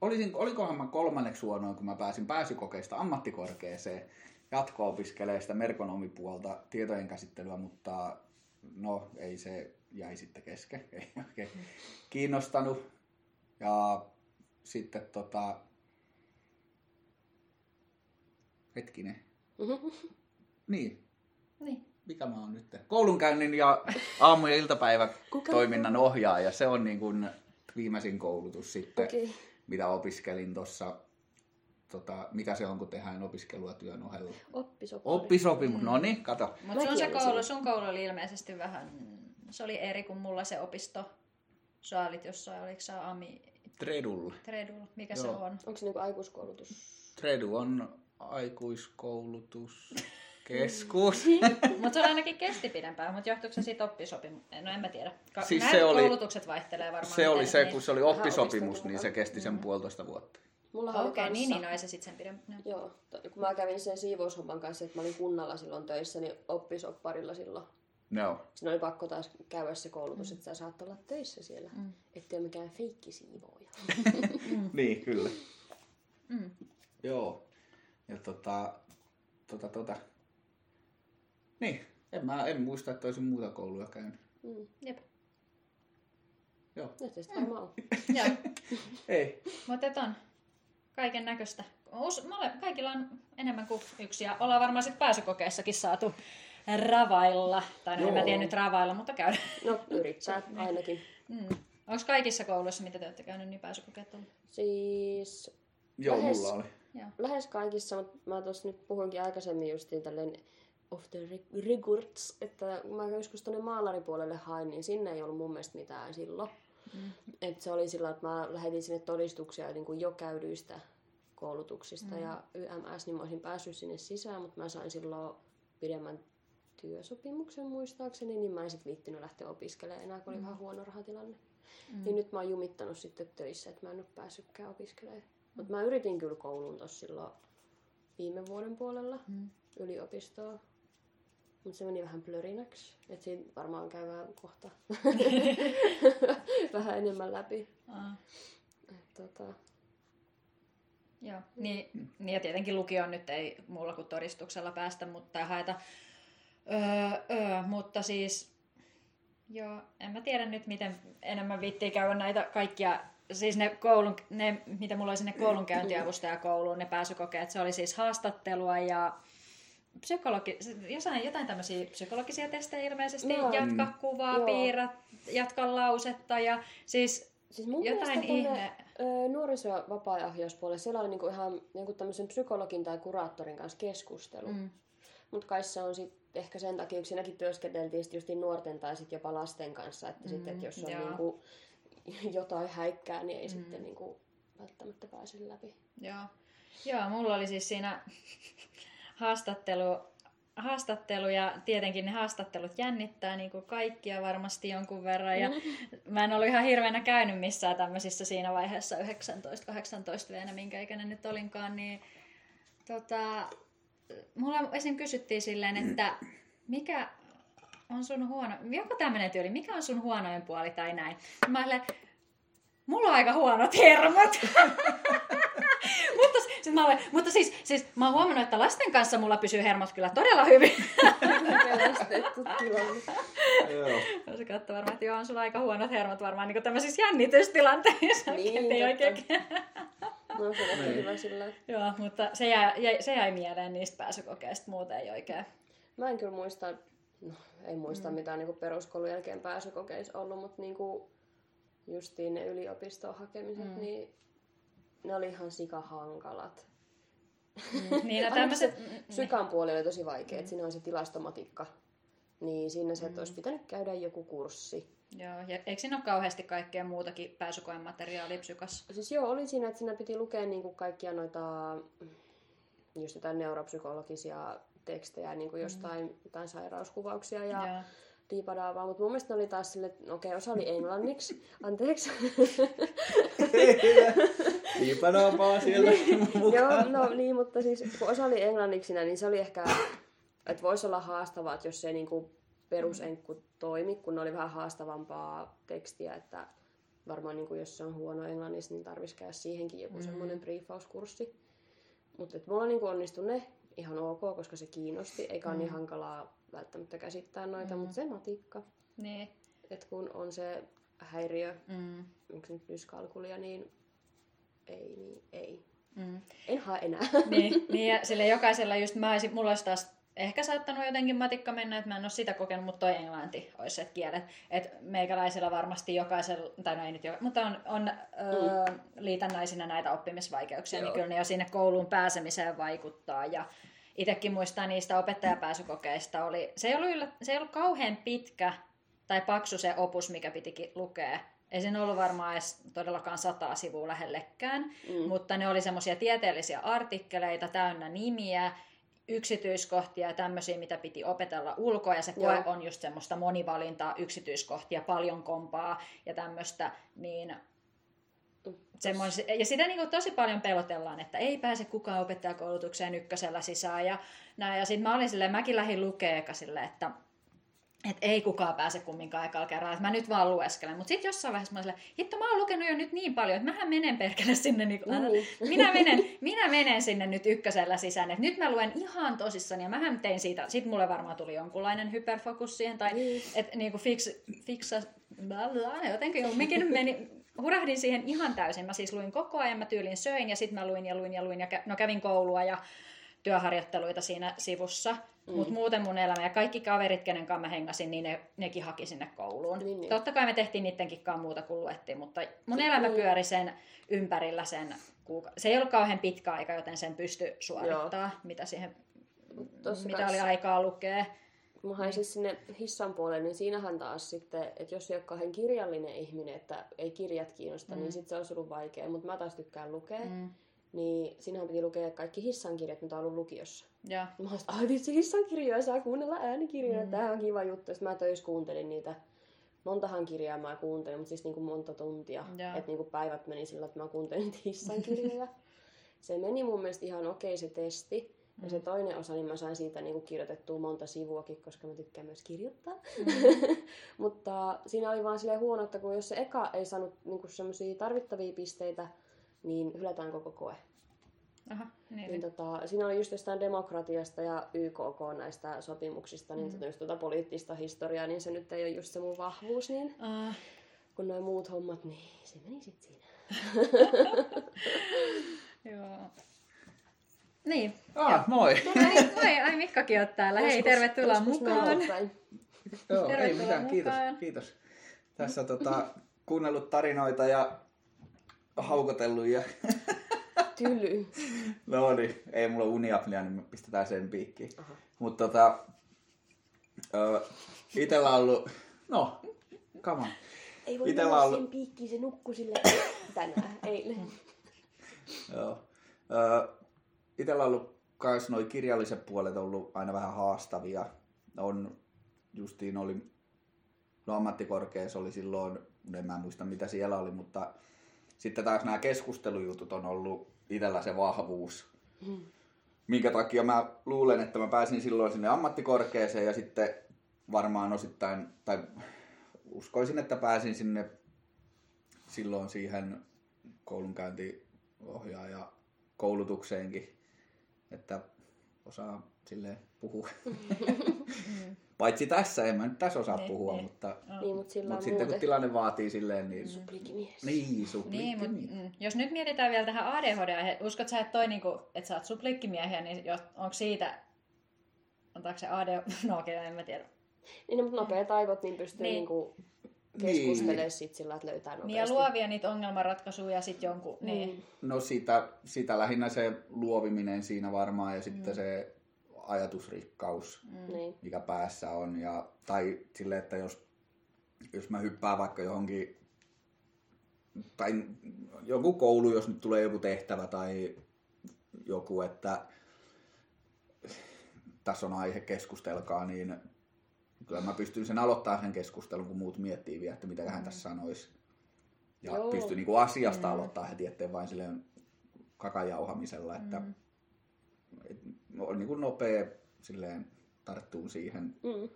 [0.00, 4.02] olisin, olikohan mä kolmanneksi huonoin, kun mä pääsin pääsykokeista ammattikorkeeseen
[4.50, 8.16] jatko-opiskelee sitä merkonomipuolta tietojen käsittelyä, mutta
[8.76, 11.48] no ei se jäi sitten kesken, ei oikein
[12.10, 12.82] kiinnostanut.
[13.60, 14.06] Ja
[14.62, 15.60] sitten tota,
[18.76, 19.16] hetkinen,
[19.58, 19.86] Mhm.
[20.66, 21.04] niin,
[21.60, 21.86] Niin.
[22.06, 22.76] mikä mä oon nyt?
[22.88, 23.84] Koulunkäynnin ja
[24.20, 25.52] aamu- ja iltapäivä Kuka?
[25.52, 27.30] toiminnan ohjaaja, se on niin kuin
[27.76, 29.34] viimeisin koulutus sitten, Okei.
[29.66, 30.96] Mitä opiskelin tuossa,
[31.88, 34.34] tota, mikä se on, kun tehdään opiskelua työn ohella.
[34.52, 35.22] Oppisopimus.
[35.22, 36.54] Oppisopimus, no niin, kato.
[36.64, 38.92] Mutta sun, se koulu, sun koulu oli ilmeisesti vähän,
[39.50, 41.10] se oli eri kuin mulla se opisto.
[41.80, 43.42] Sä olit jossain, oliko sä Ami
[43.78, 44.34] Tredulla.
[44.42, 45.44] Tredul, mikä se Joo.
[45.44, 45.58] on?
[45.66, 47.14] Onko se niinku aikuiskoulutus?
[47.20, 47.98] Tredu on
[50.50, 51.24] aikuiskoulutuskeskus.
[51.78, 54.60] Mutta se oli ainakin kesti pidempään, mutta johtuuko se siitä oppisopimuksesta?
[54.62, 55.12] No en mä tiedä.
[55.32, 57.14] Ka- Siis se oli- koulutukset vaihtelee varmaan.
[57.14, 57.72] Se oli miten- se, niin.
[57.72, 60.40] kun se oli oppisopimus, niin se kesti sen puolitoista vuotta.
[60.74, 62.62] Oli Okei, okay, niin, kanssa- niin, no ei se sitten sen pidempään.
[62.64, 62.70] No.
[62.70, 66.32] Joo, to- kun mä kävin sen siivoushomman kanssa, että mä olin kunnalla silloin töissä, niin
[66.48, 67.64] oppisopparilla silloin.
[68.10, 68.40] Joo.
[68.54, 71.70] Siinä oli pakko taas käydä se koulutus, että sä saat olla töissä siellä.
[71.76, 71.92] Mm.
[72.16, 73.68] Ettei ole mikään feikkisiivooja.
[74.72, 75.30] Niin, kyllä.
[76.28, 76.50] Mm.
[77.02, 77.44] Joo.
[78.08, 78.74] Ja tota,
[79.46, 79.96] tota, tota.
[81.60, 84.14] Niin, en, mä, en muista, että olisin muuta koulua käynyt.
[84.42, 84.66] Mm.
[84.80, 84.98] Jep.
[86.76, 86.90] Joo.
[87.00, 87.72] Nyt sitä varmaan on.
[88.14, 88.26] Joo,
[89.08, 89.42] Ei.
[89.66, 90.14] mutta on
[90.96, 91.64] kaiken näköistä.
[92.60, 96.14] Kaikilla on enemmän kuin yksi ja ollaan varmaan sitten pääsykokeessakin saatu
[96.86, 97.62] ravailla.
[97.84, 99.38] Tai no en mä tiedä nyt ravailla, mutta käydä.
[99.64, 101.00] No, yrittää ainakin.
[101.28, 101.56] Mm.
[101.86, 104.28] Onko kaikissa kouluissa, mitä te olette käynyt, niin pääsykokeet ollut?
[104.50, 105.50] Siis
[105.98, 106.38] Joo, Lähes.
[106.38, 106.64] mulla oli.
[106.94, 107.08] Joo.
[107.18, 110.32] lähes kaikissa, mutta mä tuossa nyt puhuinkin aikaisemmin justiin tälleen
[110.94, 115.78] off the records, että mä joskus tuonne maalaripuolelle hain, niin sinne ei ollut mun mielestä
[115.78, 116.50] mitään silloin.
[116.94, 117.00] Mm.
[117.42, 120.80] Et se oli sillä, että mä lähetin sinne todistuksia niin kuin jo käydyistä
[121.34, 122.22] koulutuksista mm.
[122.22, 125.34] ja YMS, niin mä olisin päässyt sinne sisään, mutta mä sain silloin
[125.80, 126.20] pidemmän
[126.76, 131.36] työsopimuksen muistaakseni, niin mä en sitten viittinyt lähteä opiskelemaan enää, kun oli vähän huono rahatilanne.
[131.92, 132.04] Mm.
[132.04, 135.22] Niin nyt mä oon jumittanut sitten töissä, että mä en ole päässytkään opiskelemaan.
[135.54, 137.32] Mutta mä yritin kyllä koulun tuossa silloin
[138.18, 139.50] viime vuoden puolella Mm.
[139.80, 140.58] yliopistoa.
[141.64, 142.96] Mutta se meni vähän plörinäksi.
[143.08, 144.70] Että siinä varmaan käydään kohta
[146.72, 147.68] vähän enemmän läpi.
[147.88, 148.16] Aa.
[148.88, 149.44] Et, tota,
[151.24, 155.74] Joo, niin, niin ja tietenkin lukioon nyt ei muulla kuin todistuksella päästä mutta, tai haeta.
[156.72, 158.54] Öö, öö, mutta siis,
[159.48, 163.00] joo, en mä tiedä nyt miten enemmän viittii käydä näitä kaikkia,
[163.32, 168.78] siis ne, koulun, ne mitä mulla oli sinne koulunkäyntiavustajakouluun, ne pääsykokeet, se oli siis haastattelua
[168.78, 169.12] ja
[170.00, 170.58] psykologi,
[170.88, 173.52] jotain, jotain tämmöisiä psykologisia testejä ilmeisesti, Joo.
[173.52, 174.46] jatka kuvaa, Joo.
[174.46, 174.90] piirrät,
[175.32, 178.72] jatka lausetta ja siis siis mun jotain ihme...
[179.28, 184.46] nuoriso- ja vapaa-ohjauspuolella siellä oli niinku ihan jonkun tämmöisen psykologin tai kuraattorin kanssa keskustelu.
[184.46, 184.54] Mm.
[184.54, 184.70] Mm,
[185.30, 188.96] Mutta kai se on sit ehkä sen takia, kun siinäkin työskenteltiin sit justiin nuorten tai
[188.96, 191.04] sit jopa lasten kanssa, että mm, sitten, että jos on joo.
[191.04, 191.42] niinku
[192.38, 193.54] jotain häikkää, niin ei mm.
[193.54, 193.60] Mm.
[193.60, 194.20] sitten niinku
[194.60, 195.74] välttämättä pääse läpi.
[196.00, 196.24] Joo.
[196.84, 198.00] Joo, mulla oli siis siinä
[199.14, 200.14] haastattelu
[200.56, 205.40] haastattelu ja tietenkin ne haastattelut jännittää niin kuin kaikkia varmasti jonkun verran.
[205.40, 205.50] Ja
[206.08, 209.00] mä en ollut ihan hirveänä käynyt missään tämmöisissä siinä vaiheessa 19-18
[210.30, 212.02] vuonna, minkä ikäinen nyt olinkaan, niin
[212.86, 213.48] tota,
[214.34, 214.96] mulla esim.
[214.96, 216.14] kysyttiin silleen, että
[216.68, 217.08] mikä
[217.90, 221.16] on sun huono, joku tämmöinen tyyli, mikä on sun huonoin puoli tai näin.
[221.48, 221.82] Mä olen,
[222.86, 224.40] mulla on aika huonot hermot.
[226.22, 226.33] mutta,
[226.64, 229.92] siis mä olen, mutta siis, siis mä oon huomannut, että lasten kanssa mulla pysyy hermot
[229.92, 230.72] kyllä todella hyvin.
[231.64, 233.02] Pelastettu tilanne.
[233.74, 234.36] Joo.
[234.36, 238.30] Se katsoo varmaan, että joo, on sulla aika huonot hermot varmaan niin tämmöisissä jännitystilanteissa.
[238.32, 239.16] Niin, että ei oikein.
[240.38, 240.94] No se on Niin.
[240.94, 241.44] hyvä sillä.
[241.68, 245.44] joo, mutta se jäi, jäi, se jäi mieleen niistä pääsykokeista, muuten ei oikein.
[245.96, 246.72] Mä en kyllä muista,
[247.20, 248.14] no ei muista mm.
[248.14, 251.02] mitään niin peruskoulun jälkeen pääsykokeissa ollut, mutta niin kuin
[251.86, 253.80] justiin ne yliopistoon hakemiset, mm.
[253.80, 254.14] niin
[255.04, 256.66] ne oli ihan sikahankalat.
[257.80, 258.76] Niin, no Ainakin tämmöiset...
[258.76, 261.66] se psykan puoli oli tosi vaikea, että siinä on se tilastomatikka.
[262.40, 264.94] Niin siinä se, että olisi pitänyt käydä joku kurssi.
[265.18, 268.84] Joo, ja eikö siinä ole kauheasti kaikkea muutakin pääsykoen materiaalia psykas?
[268.92, 271.40] Siis joo, oli siinä, että siinä piti lukea niin kuin kaikkia noita
[272.94, 277.82] just jotain neuropsykologisia tekstejä, niin kuin jostain jotain sairauskuvauksia ja Joo.
[278.30, 282.10] Diipadaavaa, mutta mun mielestä ne oli taas sille, että no okei, osa oli englanniksi, anteeksi.
[284.78, 286.92] Piipanaapaa siellä Joo, mukaan.
[286.92, 289.64] no niin, mutta siis kun osa oli englanniksina, niin se oli ehkä,
[290.46, 292.30] että voisi olla haastavaa, että jos se niinku
[292.68, 296.46] perusenkku toimi, kun ne oli vähän haastavampaa tekstiä, että
[297.08, 300.02] varmaan niinku, jos se on huono englannissa, niin tarvitsisi käydä siihenkin joku mm.
[300.02, 301.34] semmoinen briefauskurssi.
[302.18, 306.98] Mutta mulla niinku onnistui ne ihan ok, koska se kiinnosti, eikä ole niin hankalaa välttämättä
[306.98, 307.80] käsittää noita, mm.
[307.80, 308.62] mutta se matikka,
[308.96, 309.28] Niin.
[309.70, 310.62] että kun on se
[310.98, 312.04] häiriö, Mm.
[312.32, 313.70] onko nyt dyskalkulia, niin
[314.66, 315.64] ei, niin ei.
[315.96, 316.20] Mm.
[316.48, 317.00] En hae enää.
[317.30, 321.52] niin, niin ja sille jokaisella just mä olisin, mulla olisi taas ehkä saattanut jotenkin matikka
[321.52, 324.24] mennä, että mä en ole sitä kokenut, mutta toi englanti olisi se kielet.
[324.50, 329.92] Että meikäläisellä varmasti jokaisella, tai no ei nyt joka, mutta on, on öö, liitännäisinä näitä
[329.92, 330.84] oppimisvaikeuksia, Joo.
[330.84, 333.26] niin kyllä ne jo sinne kouluun pääsemiseen vaikuttaa.
[333.26, 333.44] Ja
[333.96, 338.52] itsekin muistan niistä opettajapääsykokeista, oli, se, ei ollut yllä, se ei ollut kauhean pitkä
[339.06, 341.20] tai paksu se opus, mikä pitikin lukea.
[341.50, 345.08] Ei siinä ollut varmaan edes todellakaan sataa sivua lähellekään, mm.
[345.08, 348.52] mutta ne oli semmoisia tieteellisiä artikkeleita täynnä nimiä,
[349.08, 351.94] yksityiskohtia ja tämmöisiä, mitä piti opetella ulkoa.
[351.94, 352.42] Ja se koe Joo.
[352.46, 356.70] on just semmoista monivalintaa, yksityiskohtia, paljon kompaa ja tämmöistä.
[356.96, 357.36] Niin
[358.78, 363.86] Semmois, ja sitä niin tosi paljon pelotellaan, että ei pääse kukaan opettajakoulutukseen ykkösellä sisään.
[363.86, 363.98] Ja,
[364.36, 364.58] näin.
[364.58, 366.90] ja sitten mä olin silleen, mäkin lähdin lukea eka silleen, että
[367.90, 370.76] että ei kukaan pääse kumminkaan ekalla kerralla, että mä nyt vaan lueskelen.
[370.76, 373.36] Mutta sitten jossain vaiheessa mä olin silleen, hitto mä oon lukenut jo nyt niin paljon,
[373.36, 375.26] että mähän menen perkele sinne, niin kuin, Niin.
[375.48, 379.68] minä, menen, minä menen sinne nyt ykkösellä sisään, että nyt mä luen ihan tosissani ja
[379.68, 383.22] mähän tein siitä, sitten mulle varmaan tuli jonkunlainen hyperfokus siihen, tai Niin.
[383.34, 384.08] että niinku fix,
[384.46, 384.82] fiksa,
[385.28, 387.08] bla bla, jotenkin kumminkin meni,
[387.42, 388.66] hurahdin siihen ihan täysin.
[388.66, 391.24] Mä siis luin koko ajan, mä tyylin söin ja sitten mä luin ja luin ja
[391.24, 392.58] luin ja kä- no kävin koulua ja
[393.22, 394.96] työharjoitteluita siinä sivussa.
[395.26, 395.34] Mm.
[395.34, 398.86] Mutta muuten mun elämä ja kaikki kaverit, kenen kanssa mä hengasin, niin ne, nekin haki
[398.86, 399.58] sinne kouluun.
[399.58, 399.90] Niin, niin.
[399.90, 402.66] Totta kai me tehtiin niidenkin kanssa muuta kuin luettiin, mutta mun Niin.
[402.72, 403.52] elämä pyöri sen
[403.88, 408.76] ympärillä sen kuuka- Se ei ollut kauhean pitkä aika, joten sen pystyi suorittaa, mitä, siihen,
[409.62, 411.04] Tossa mitä oli aikaa lukea.
[411.64, 415.32] Mä hain siis sinne hissan puolelle, niin siinähän taas sitten, että jos ei ole kauhean
[415.32, 417.80] kirjallinen ihminen, että ei kirjat kiinnosta, mm.
[417.80, 418.88] niin sitten se olisi ollut vaikea.
[418.88, 420.04] Mutta mä taas tykkään lukea.
[420.04, 420.30] Mm.
[420.72, 423.64] Niin siinähän piti lukea kaikki hissan kirjat, mitä on ollut lukiossa.
[423.88, 426.90] Ja, Mä olisin, ai vitsi, hissan kirjoja saa kuunnella äänikirjoja, mm.
[426.90, 427.74] tämähän on kiva juttu.
[427.74, 428.94] Sitten mä töissä kuuntelin niitä.
[429.64, 432.24] Montahan kirjaa mä kuuntelin, mutta siis niinku monta tuntia.
[432.56, 435.28] Että niinku päivät meni sillä, että mä kuuntelin hissan kirjoja.
[436.00, 438.14] se meni mun mielestä ihan okei se testi.
[438.42, 442.06] Ja se toinen osa, niin mä sain siitä niinku kirjoitettua monta sivuakin, koska mä tykkään
[442.06, 442.74] myös kirjoittaa.
[442.74, 443.06] Mm.
[443.98, 447.74] Mutta siinä oli vaan silleen huono, että kun jos se eka ei saanut niinku semmoisia
[447.74, 448.88] tarvittavia pisteitä,
[449.42, 450.54] niin hylätään koko koe.
[451.50, 456.62] aha, niin, Niin tota, siinä oli just jostain demokratiasta ja YKK näistä sopimuksista, niin mm.
[456.62, 460.36] just tuota poliittista historiaa, niin se nyt ei ole just se mun vahvuus, niin Ah,
[460.96, 463.04] kun noin muut hommat, niin se meni sit siinä.
[465.76, 466.10] joo.
[467.44, 467.74] Niin.
[467.94, 468.54] Ah, moi.
[468.76, 470.40] Ai, ai, ai Mikkakin on täällä.
[470.40, 471.80] Hei, Joskus- tervetuloa joskus mukaan.
[472.88, 474.16] Joo, ei Tervetuloa mitään, kiitos, mukaan.
[474.16, 474.54] kiitos.
[475.14, 475.86] Tässä tota,
[476.26, 477.58] kuunnellut tarinoita ja
[478.56, 479.42] haukotellut ja...
[480.58, 481.06] Tyly.
[481.66, 484.50] No niin, ei mulla uniapnea, niin me pistetään sen piikkiin.
[484.98, 485.58] Mutta tota,
[486.94, 487.20] ö,
[487.76, 488.50] itellä on ollut...
[488.88, 489.20] No,
[489.82, 490.08] come on.
[490.66, 492.60] Ei voi Itellä mennä on ollut- siihen piikkiin, se nukkuu sille
[493.14, 494.06] tänään, eilen.
[495.34, 495.58] Joo.
[496.10, 496.48] Ö,
[497.18, 500.86] itellä on ollut kans noi kirjalliset puolet ollut aina vähän haastavia.
[501.38, 501.76] On
[502.34, 502.96] justiin oli,
[504.06, 505.58] no ammattikorkeassa oli silloin,
[505.94, 507.54] en mä muista mitä siellä oli, mutta
[508.18, 511.68] sitten taas nämä keskustelujutut on ollut itsellä se vahvuus.
[512.06, 512.20] Mm.
[512.86, 516.74] Minkä takia mä luulen, että mä pääsin silloin sinne ammattikorkeeseen ja sitten
[517.32, 518.64] varmaan osittain, tai
[519.44, 520.90] uskoisin, että pääsin sinne
[522.06, 523.04] silloin siihen
[523.64, 525.52] koulunkäyntiohjaaja
[525.96, 526.98] koulutukseenkin,
[527.74, 528.00] että
[528.64, 530.08] osaa sille puhua.
[531.78, 533.64] Paitsi tässä, en mä nyt tässä osaa Niin, puhua, niin.
[533.64, 536.48] mutta, Niin, mutta sillä mutta sitten kun tilanne vaatii silleen, niin...
[536.48, 537.24] suplikimies.
[537.24, 537.98] Niin, suplikki.
[537.98, 541.88] Niin, mutta mm, jos nyt mietitään vielä tähän ADHD, uskot sä, että toi, niinku, että
[541.88, 543.04] sä oot suplikkimiehiä, niin
[543.36, 543.98] onko siitä,
[545.14, 546.84] antaako se ADHD, no okei, en mä tiedä.
[547.48, 549.08] Niin, no, mutta nopeat aivot niin pystyy Niin.
[549.08, 549.44] niin.
[550.02, 550.16] Niin.
[550.16, 551.66] keskustelemaan sit sillä, että löytää nopeasti.
[551.66, 554.06] Niin ja luovia niitä ongelmanratkaisuja ja sitten jonkun, Mm.
[554.06, 554.42] niin.
[554.62, 558.74] No sitä, sitä lähinnä se luoviminen siinä varmaan ja sitten se
[559.26, 560.94] ajatusrikkaus, Niin.
[561.02, 561.98] mikä päässä on.
[561.98, 563.64] Ja, tai sille, että jos,
[564.52, 565.96] jos mä hyppään vaikka johonkin,
[567.56, 567.84] tai
[568.46, 570.76] joku koulu, jos nyt tulee joku tehtävä tai
[571.66, 572.46] joku, että
[574.64, 576.34] tässä on aihe keskustelkaa, niin
[577.26, 580.60] kyllä mä pystyn sen aloittaa sen keskustelun, kun muut miettii vielä, että mitä hän tässä
[580.60, 581.08] sanoisi.
[582.02, 582.30] Ja Joo.
[582.30, 584.64] pystyn niin asiasta aloittaa heti, ettei vain silleen
[585.36, 586.74] kakajauhamisella, että Mm.
[587.90, 587.98] et
[588.38, 589.26] on niin kuin nopea
[589.60, 590.06] silleen
[590.44, 591.68] tarttuu siihen, Mm.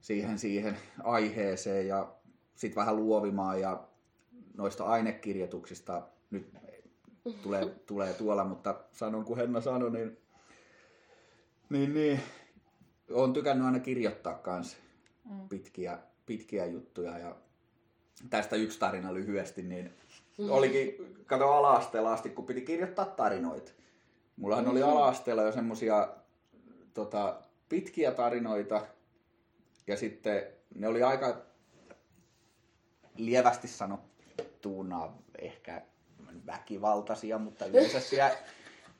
[0.00, 2.14] siihen, siihen aiheeseen ja
[2.54, 3.88] sitten vähän luovimaan ja
[4.56, 6.52] noista ainekirjoituksista nyt
[7.42, 10.18] tulee, tulee tuolla, mutta sanon kun Henna sanoi, niin,
[11.70, 12.20] niin, niin
[13.10, 14.76] olen tykännyt aina kirjoittaa kanssa
[15.30, 15.48] Mm.
[15.48, 17.36] pitkiä, pitkiä juttuja ja
[18.30, 19.94] tästä yksi tarina lyhyesti, niin
[20.48, 23.72] olikin, kato ala-asteella asti, kun piti kirjoittaa tarinoita.
[24.36, 26.08] Mullahan oli ala-asteella jo semmosia
[26.94, 28.86] tota, pitkiä tarinoita
[29.86, 30.42] ja sitten
[30.74, 31.42] ne oli aika
[33.16, 35.82] lievästi sanottuuna ehkä
[36.46, 38.36] väkivaltaisia, mutta yleensä siellä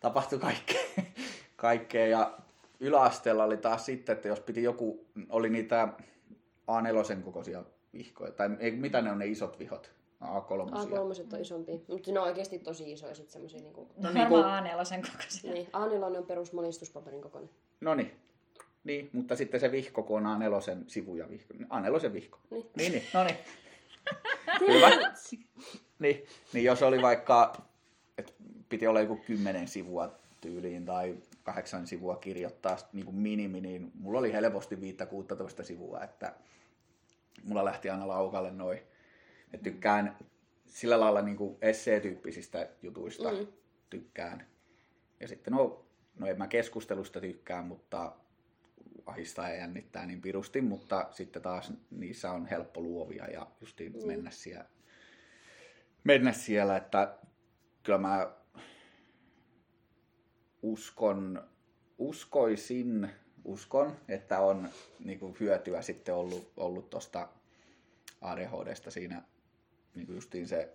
[0.01, 0.81] tapahtui kaikkea,
[1.57, 2.39] kaikkea ja
[2.81, 5.89] yläasteella oli taas sitten, että jos piti joku, oli niitä
[6.71, 9.93] A4 kokoisia vihkoja, tai ei, mitä ne on ne isot vihot,
[10.25, 10.27] A3.
[10.27, 13.89] A3 on isompi, mutta ne on oikeasti tosi isoja sit semmosia niinku...
[13.97, 15.53] No No, niin Varmaan A4 kokoisia.
[15.53, 17.51] Niin, A4 on perus monistuspaperin kokoinen.
[17.81, 18.13] No niin.
[18.85, 21.55] Niin, mutta sitten se vihko, kun on A4 sivuja vihko.
[21.55, 22.39] A4 vihko.
[22.51, 22.67] Niin.
[22.77, 23.05] Niin, niin.
[23.15, 23.37] no niin.
[24.61, 24.91] Hyvä.
[25.99, 27.63] Niin, niin jos oli vaikka,
[28.19, 28.33] että
[28.69, 31.17] piti olla joku kymmenen sivua tyyliin tai
[31.51, 34.79] kahdeksan sivua kirjoittaa niin kuin minimi, niin mulla oli helposti 5-16
[35.65, 36.35] sivua, että
[37.45, 38.81] mulla lähti aina laukalle noin.
[39.53, 40.17] Et tykkään
[40.67, 43.47] sillä lailla niin kuin essee-tyyppisistä jutuista Mm.
[43.91, 44.47] tykkään.
[45.21, 45.87] Ja sitten no,
[46.19, 48.13] no en mä keskustelusta tykkään, mutta
[49.07, 54.07] ahistaa ja jännittää niin pirusti, mutta sitten taas niissä on helppo luovia ja justiin Mm.
[54.07, 54.65] mennä siellä,
[56.05, 57.19] mennä siellä, että
[57.83, 58.33] kyllä mä
[60.63, 61.43] uskon,
[61.99, 63.11] uskoisin,
[63.45, 64.69] uskon, että on
[65.05, 67.29] niin hyötyä sitten ollut, ollut tuosta
[68.21, 69.23] ADHDsta siinä
[69.95, 70.69] niin justiin se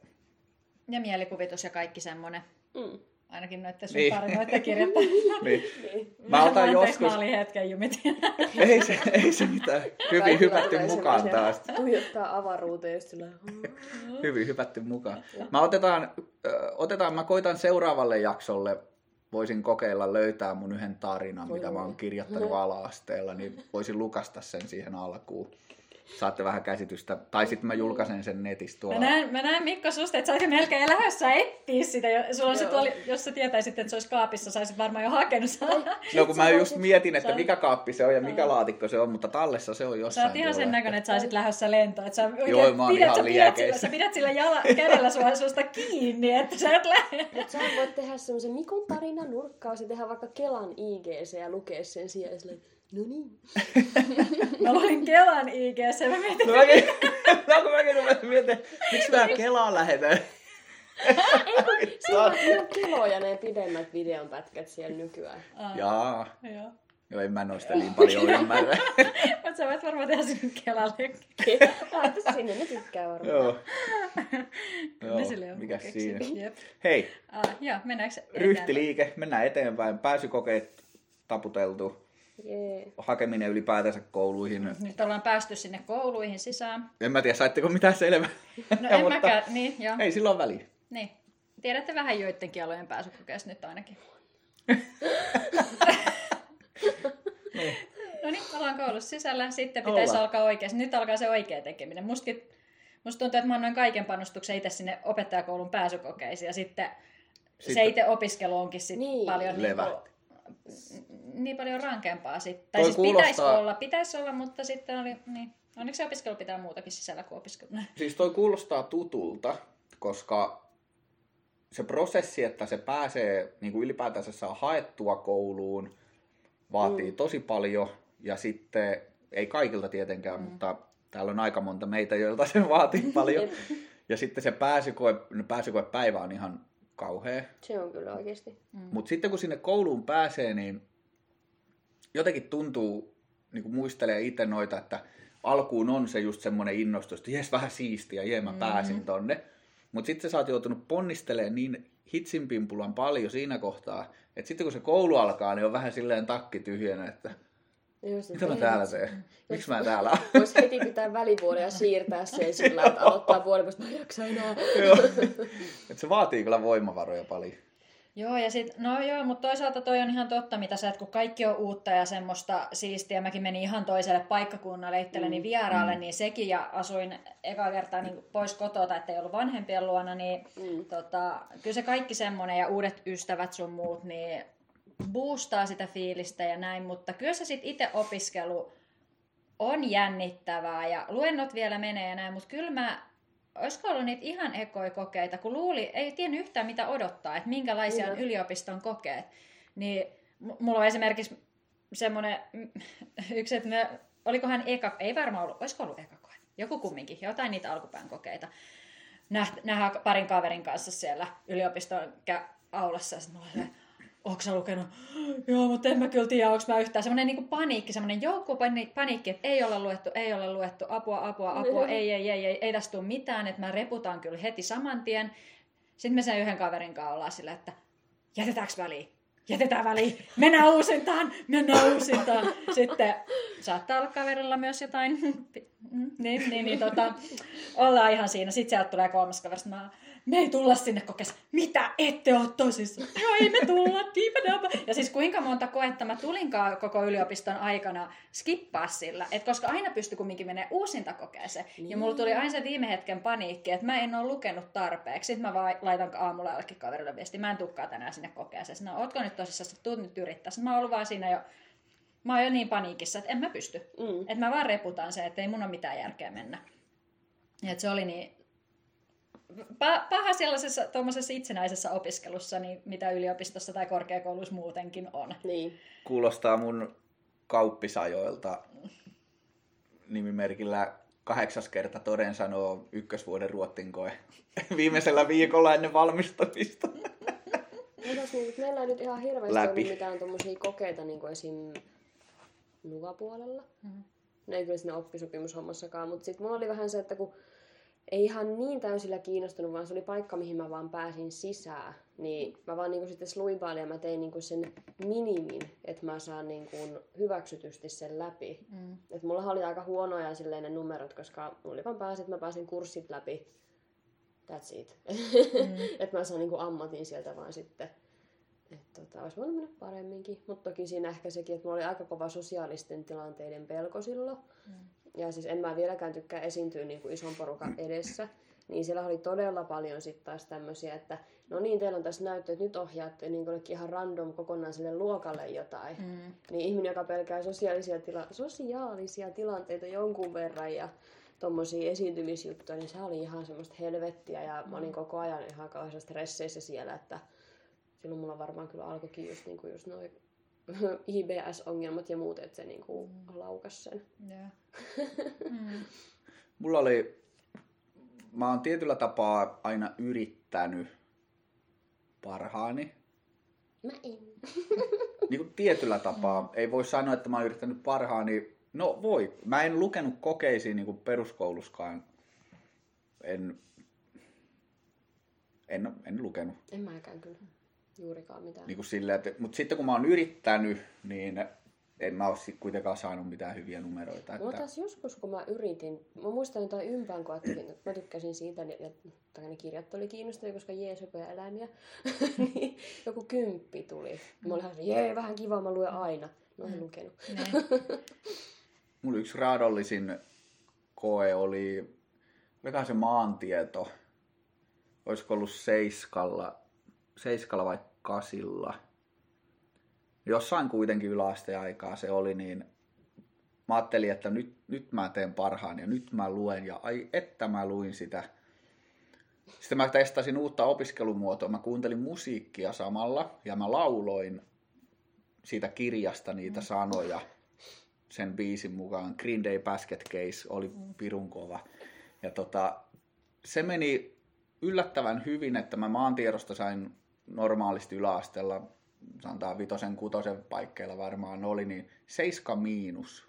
[0.87, 2.41] Ja mielikuvitus ja kaikki semmonen.
[2.73, 2.99] Mm.
[3.29, 4.13] Ainakin noiden sun Niin.
[4.13, 5.01] tarinoiden kirjoittaa.
[5.43, 6.15] niin, Niin.
[6.27, 8.17] Mä otan Anteeksi, joskus- Mä olin hetken jumitin.
[8.57, 9.81] ei, se, ei se mitään.
[10.11, 11.59] Hyvin hypätty mukaan taas.
[11.75, 13.27] Tuijottaa avaruuteen just sillä
[14.23, 15.23] Hyvin hypätty mukaan.
[15.51, 16.11] Mä otetaan,
[16.77, 18.77] otetaan, mä koitan seuraavalle jaksolle,
[19.35, 24.41] voisin kokeilla löytää mun yhden tarinan, Voi mitä mä oon kirjoittanut ala-asteella, niin voisin lukasta
[24.41, 25.51] sen siihen alkuun.
[26.05, 27.17] Saatte vähän käsitystä.
[27.31, 28.99] Tai sitten mä julkaisen sen netistä Mä tuolla.
[28.99, 32.07] näen, mä näen Mikko susta, että sä olisit melkein lähdössä etsiä sitä.
[32.31, 35.09] Sulla on se tuoli, jos sä tietäisit, että se olisi kaapissa, sä olisit varmaan jo
[35.09, 35.67] hakenut sen.
[36.15, 38.99] No kun mä just mietin, että sä- mikä kaappi se on ja mikä laatikko se
[38.99, 41.71] on, mutta tallessa se on Sä jossain oot ihan sen näköinen, että sä olisit lähdössä
[41.71, 42.07] lentoon.
[42.07, 44.61] Että sä oikein Joo, mä oon pidät, ihan sä, pidät sillä, sä pidät sillä jala,
[44.75, 47.27] kädellä sua, susta kiinni, että sä et lähde.
[47.33, 51.83] Mutta sä voit tehdä semmoisen Mikon tarina nurkkaus ja tehdä vaikka Kelan IGC ja lukea
[51.83, 52.61] sen silleen,
[52.95, 53.39] no niin.
[54.63, 56.83] Mä luin Kelan IG, se mä mietin, No mäkin,
[57.47, 60.19] no kun mäkin rupesin miettimään, miksi mä Kelaan lähetän.
[61.99, 62.33] Se on
[62.73, 65.43] kiloja ne pidemmät videonpätkät siellä nykyään.
[65.55, 66.71] Aa, Jaa, joo.
[67.09, 68.77] joo en mä noista niin paljon ymmärrä.
[69.43, 71.11] Mutta sä voit varmaan tehdä sinne Kelalle.
[71.91, 73.29] Laita sinne, ne tykkää varmaan.
[73.29, 73.59] Joo.
[75.01, 75.17] Joo,
[75.67, 76.23] keksinyt.
[76.23, 76.41] siinä?
[76.43, 76.55] Jep.
[76.83, 77.11] Hei,
[77.61, 78.41] joo, mennäänkö eteenpäin?
[78.41, 79.99] ryhtiliike, mennään eteenpäin.
[79.99, 80.83] Pääsykokeet
[81.27, 82.04] taputeltu,
[82.43, 82.91] Jee.
[82.97, 84.69] hakeminen ylipäätänsä kouluihin.
[84.79, 86.89] Nyt ollaan päästy sinne kouluihin sisään.
[87.01, 88.29] En mä tiedä, saitteko mitään selvää.
[88.79, 89.95] No en Mutta mäkään, niin joo.
[89.99, 90.65] Ei sillä ole väliä.
[90.89, 91.09] Niin.
[91.61, 93.97] Tiedätte vähän joidenkin alojen pääsykokeesta nyt ainakin.
[98.23, 99.51] No niin, ollaan koulussa sisällä.
[99.51, 100.21] Sitten pitäisi Ollaan.
[100.25, 100.77] alkaa oikeasti.
[100.77, 102.03] Nyt alkaa se oikea tekeminen.
[102.03, 102.49] Mustakin,
[103.03, 106.47] musta tuntuu, että mä annoin kaiken panostuksen itse sinne opettajakoulun pääsykokeisiin.
[106.47, 106.89] Ja sitten,
[107.59, 109.25] Sitten- se itse opiskelu onkin sit Niin.
[109.25, 110.09] paljon, niin, Levähti.
[111.33, 112.39] Niin paljon rankempaa.
[112.39, 112.71] Sit.
[112.71, 115.53] Tai siis pitäisi kuulostaa- olla, pitäisi olla, mutta sitten oli, niin.
[115.77, 117.69] Onneksi opiskelu pitää muutakin sisällä kuin opiskelu.
[117.97, 119.55] Siis toi kuulostaa tutulta,
[119.99, 120.65] koska
[121.71, 125.95] se prosessi, että se pääsee niin kuin ylipäätänsä saa haettua kouluun,
[126.71, 127.15] vaatii mm.
[127.15, 127.89] tosi paljon.
[128.19, 130.49] Ja sitten, ei kaikilta tietenkään, mm.
[130.49, 130.75] mutta
[131.11, 133.49] täällä on aika monta meitä, joilta se vaatii paljon.
[134.09, 137.43] ja sitten se pääsykoe, no pääsykoepäivä on ihan kauhea.
[137.61, 138.57] Se on kyllä oikeasti.
[138.71, 138.79] Mm.
[138.91, 140.81] Mutta sitten kun sinne kouluun pääsee, niin
[142.13, 143.15] jotenkin tuntuu,
[143.51, 144.99] niin kuin muistelee itse noita, että
[145.43, 149.43] alkuun on se just semmoinen innostus, että jes vähän siistiä, jee mä pääsin tonne.
[149.91, 154.79] Mutta sitten sä oot joutunut ponnistelemaan niin hitsinpimpulan paljon siinä kohtaa, että sitten kun se
[154.79, 157.31] koulu alkaa, niin on vähän silleen takki tyhjänä, että
[158.05, 159.25] Just, mitä mä täällä teen?
[159.49, 160.19] Miksi mä täällä oon?
[160.33, 164.55] Voisi heti pitää välivuoden ja siirtää sen sillä, että aloittaa vuoden, mä en jaksa enää.
[164.85, 164.95] Joo.
[165.91, 167.53] Et se vaatii kyllä voimavaroja paljon.
[168.17, 171.07] Joo, ja sit, no joo, mutta toisaalta toi on ihan totta, mitä sä, että kun
[171.07, 176.47] kaikki on uutta ja semmoista siistiä, mäkin menin ihan toiselle paikkakunnalle itselleni vieraalle, niin sekin,
[176.47, 180.85] ja asuin eka kertaa niin pois kotota, että ei ollut vanhempien luona, niin Mm.
[180.85, 184.45] tota, kyllä se kaikki semmoinen ja uudet ystävät sun muut, niin
[185.11, 188.73] boostaa sitä fiilistä ja näin, mutta kyllä se sitten itse opiskelu
[189.59, 193.01] on jännittävää ja luennot vielä menee ja näin, mutta kyllä mä,
[193.55, 198.11] olisiko ollut niitä ihan ekoja kokeita, kun luuli, ei tiennyt yhtään mitä odottaa, että minkälaisia
[198.11, 199.25] on yliopiston kokeet,
[199.75, 200.05] niin
[200.59, 201.45] mulla on esimerkiksi
[201.93, 202.69] semmoinen mm,
[203.39, 203.89] yksi, että me,
[204.25, 208.47] olikohan eka, ei varmaan ollut, olisiko ollut eka koe, joku kumminkin, jotain niitä alkupään kokeita,
[209.63, 212.13] nähdään parin kaverin kanssa siellä yliopiston
[212.71, 213.69] aulassa ja sitten mulla oli
[214.25, 214.87] Onko sä lukenut?
[215.47, 217.03] Joo, mutta en mä kyllä tiedä, onko mä yhtään.
[217.03, 221.87] Semmoinen niin paniikki, semmoinen joukkopaniikki, että ei olla luettu, ei olla luettu, apua, apua, apua,
[221.87, 225.31] ei, ei, ei, ei, ei tästä tule mitään, että mä reputaan kyllä heti saman tien.
[225.97, 227.73] Sitten me sen yhden kaverin kanssa ollaan sillä, että
[228.37, 229.09] jätetäänkö väliin?
[229.49, 232.47] Jätetään väliin, mennään uusintaan, mennään uusintaan.
[232.71, 233.15] Sitten
[233.61, 235.19] saattaa olla kaverilla myös jotain,
[236.17, 237.13] niin, niin, niin tota,
[237.75, 238.51] ollaan ihan siinä.
[238.51, 239.89] Sitten sieltä tulee kolmas kaveri, mä
[240.25, 241.35] me ei tulla sinne kokeessa.
[241.51, 241.91] Mitä?
[241.97, 243.07] Ette ole tosissaan?
[243.21, 244.05] Joo, ei me tulla.
[244.87, 249.91] Ja siis kuinka monta koetta mä tulinkaan koko yliopiston aikana skippaa sillä, että koska aina
[249.91, 251.65] pystyi kumminkin menee uusinta kokeeseen.
[251.77, 251.89] Niin.
[251.89, 255.27] Ja mulla tuli aina se viime hetken paniikki, että mä en ole lukenut tarpeeksi.
[255.27, 258.77] Sitten mä vaan laitan aamulla jollekin kaverille viesti, mä en tukkaa tänään sinne kokeeseen.
[258.81, 260.51] No, ootko nyt tosissaan, että tuut nyt yrittää.
[260.51, 261.39] Sitten mä oon ollut vaan siinä jo,
[262.23, 263.77] mä oon jo niin paniikissa, että en mä pysty.
[263.99, 264.21] Mm.
[264.21, 266.57] Että mä vaan reputan se, että ei mun ole mitään järkeä mennä.
[267.63, 268.34] Ja et se oli niin
[270.09, 275.35] paha sellaisessa tuommoisessa itsenäisessä opiskelussa, niin mitä yliopistossa tai korkeakoulussa muutenkin on.
[275.43, 275.79] Niin.
[276.03, 276.95] Kuulostaa mun
[277.47, 278.61] kauppisajoilta
[280.07, 284.11] nimimerkillä kahdeksas kerta toden sanoo ykkösvuoden ruottin koe
[284.77, 286.87] viimeisellä viikolla ennen valmistumista.
[288.05, 289.81] Mitäs niin, meillä ei nyt ihan hirveästi Läpi.
[289.81, 291.73] ollut mitään tommosia kokeita niin kuin esim.
[292.83, 293.63] Nuva-puolella.
[293.83, 294.03] Mm.
[294.47, 297.33] Ne ei kyllä siinä oppisopimushommassakaan, mutta sitten mulla oli vähän se, että kun
[298.11, 301.95] ei ihan niin täysillä kiinnostunut, vaan se oli paikka, mihin mä vaan pääsin sisään.
[302.17, 306.47] Niin mä vaan niinku sitten sluipailin ja mä tein niinku sen minimin, että mä saan
[306.47, 306.77] niinku
[307.17, 308.65] hyväksytysti sen läpi.
[308.71, 308.97] Mm.
[309.11, 312.37] Et mulla oli aika huonoja silleen ne numerot, koska mulla oli vaan pääsi, että mä
[312.37, 313.47] pääsin kurssit läpi.
[314.51, 314.97] That's it.
[315.09, 315.15] Mm.
[315.99, 317.89] että mä saan niinku ammatin sieltä vaan sitten.
[318.71, 320.43] Että tota, olisi voinut mennä paremminkin.
[320.47, 324.37] Mutta toki siinä ehkä sekin, että mulla oli aika kova sosiaalisten tilanteiden pelko silloin.
[324.67, 324.73] Mm.
[325.17, 328.27] Ja siis en mä vieläkään tykkää esiintyä niin kuin ison porukan edessä.
[328.67, 331.17] Niin siellä oli todella paljon sitten taas tämmöisiä, että
[331.49, 335.47] no niin, teillä on tässä näyttö, että nyt ohjaatte niin kuin ihan random kokonaiselle luokalle
[335.47, 335.97] jotain.
[335.99, 336.33] Mm.
[336.51, 340.89] Niin ihminen, joka pelkää sosiaalisia, tila- sosiaalisia tilanteita jonkun verran ja
[341.39, 345.99] tommosia esiintymisjuttuja, niin se oli ihan semmoista helvettiä ja mä olin koko ajan ihan kauheassa
[345.99, 347.19] stresseissä siellä, että
[348.01, 350.11] silloin mulla varmaan kyllä alkoikin just, niinku just noin
[351.07, 354.01] IBS-ongelmat ja muut, että se niinku laukas sen.
[354.29, 354.51] Yeah.
[355.49, 355.85] Mm.
[356.59, 357.21] Mulla oli,
[358.31, 360.87] mä oon tietyllä tapaa aina yrittänyt
[362.23, 362.95] parhaani.
[363.83, 364.17] Mä en.
[365.29, 366.51] Niin kuin tietyllä tapaa.
[366.53, 368.55] Ei voi sanoa, että mä oon yrittänyt parhaani.
[368.73, 369.33] No voi.
[369.45, 372.03] Mä en lukenut kokeisiin niin kuin peruskouluskaan.
[373.21, 373.59] En,
[375.67, 376.55] en, en lukenut.
[376.71, 377.37] En mäkään kyllä
[377.97, 378.67] juurikaan mitään.
[378.67, 381.45] Niin kuin silleen, että, mutta sitten kun mä oon yrittänyt, niin
[381.99, 384.33] en mä ole sit kuitenkaan saanut mitään hyviä numeroita.
[384.33, 384.57] Mulla Että...
[384.57, 388.89] taas joskus, kun mä yritin, mä muistan jotain ympään koettakin, että mä tykkäsin siitä, ja,
[389.33, 391.67] tai ne kirjat oli kiinnostavia, koska jee, söpöjä eläimiä,
[392.37, 394.19] niin joku kymppi tuli.
[394.47, 396.29] Mä olin ihan, jee, vähän kiva, mä luen aina.
[396.57, 397.13] Mä en lukenut.
[397.27, 397.47] Niin.
[399.01, 400.17] Mulla yksi raadollisin
[400.95, 401.95] koe oli,
[402.63, 403.91] olikohan se maantieto,
[405.05, 406.64] olisiko ollut seiskalla,
[407.17, 408.73] seiskalla vai kasilla.
[410.25, 412.65] Jossain kuitenkin yläasteen aikaa se oli, niin
[413.67, 417.47] mä ajattelin, että nyt, nyt mä teen parhaan ja nyt mä luen ja ai että
[417.47, 418.23] mä luin sitä.
[419.59, 421.49] Sitten mä testasin uutta opiskelumuotoa.
[421.49, 424.41] Mä kuuntelin musiikkia samalla ja mä lauloin
[425.43, 427.21] siitä kirjasta niitä sanoja
[428.09, 429.15] sen biisin mukaan.
[429.17, 431.59] Green Day Basket Case oli pirun kova.
[432.23, 432.81] Ja tota,
[433.45, 434.17] se meni
[434.61, 436.95] yllättävän hyvin, että mä maantiedosta sain
[437.27, 438.61] normaalisti yläasteella,
[439.21, 443.27] sanotaan vitosen, kutosen paikkeilla varmaan oli, niin seiska miinus.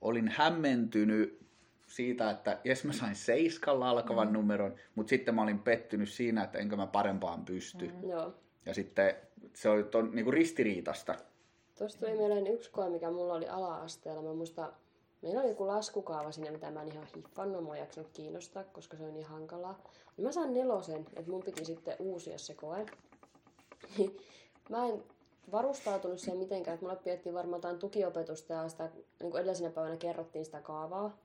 [0.00, 1.44] Olin hämmentynyt
[1.86, 6.58] siitä, että jes mä sain seiskalla alkavan numeron, mutta sitten mä olin pettynyt siinä, että
[6.58, 7.90] enkö mä parempaan pysty.
[8.08, 8.34] Joo.
[8.66, 9.14] Ja sitten
[9.54, 11.14] se oli ton, niinku ristiriitasta.
[11.78, 14.22] Tuosta tuli mieleen yksi koe, mikä mulla oli ala-asteella.
[14.22, 14.72] Mä muistan,
[15.24, 19.02] meillä oli joku laskukaava siinä, mitä mä en ihan hiffannut, en jaksanut kiinnostaa, koska se
[19.04, 19.82] on niin hankalaa.
[20.16, 22.86] Niin mä sain nelosen, että mun piti sitten uusia se koe.
[24.70, 25.02] mä en
[25.52, 29.96] varustautunut siihen mitenkään, että mulle pidettiin varmaan jotain tukiopetusta ja sitä, niin kuin edellisenä päivänä
[29.96, 31.18] kerrottiin sitä kaavaa.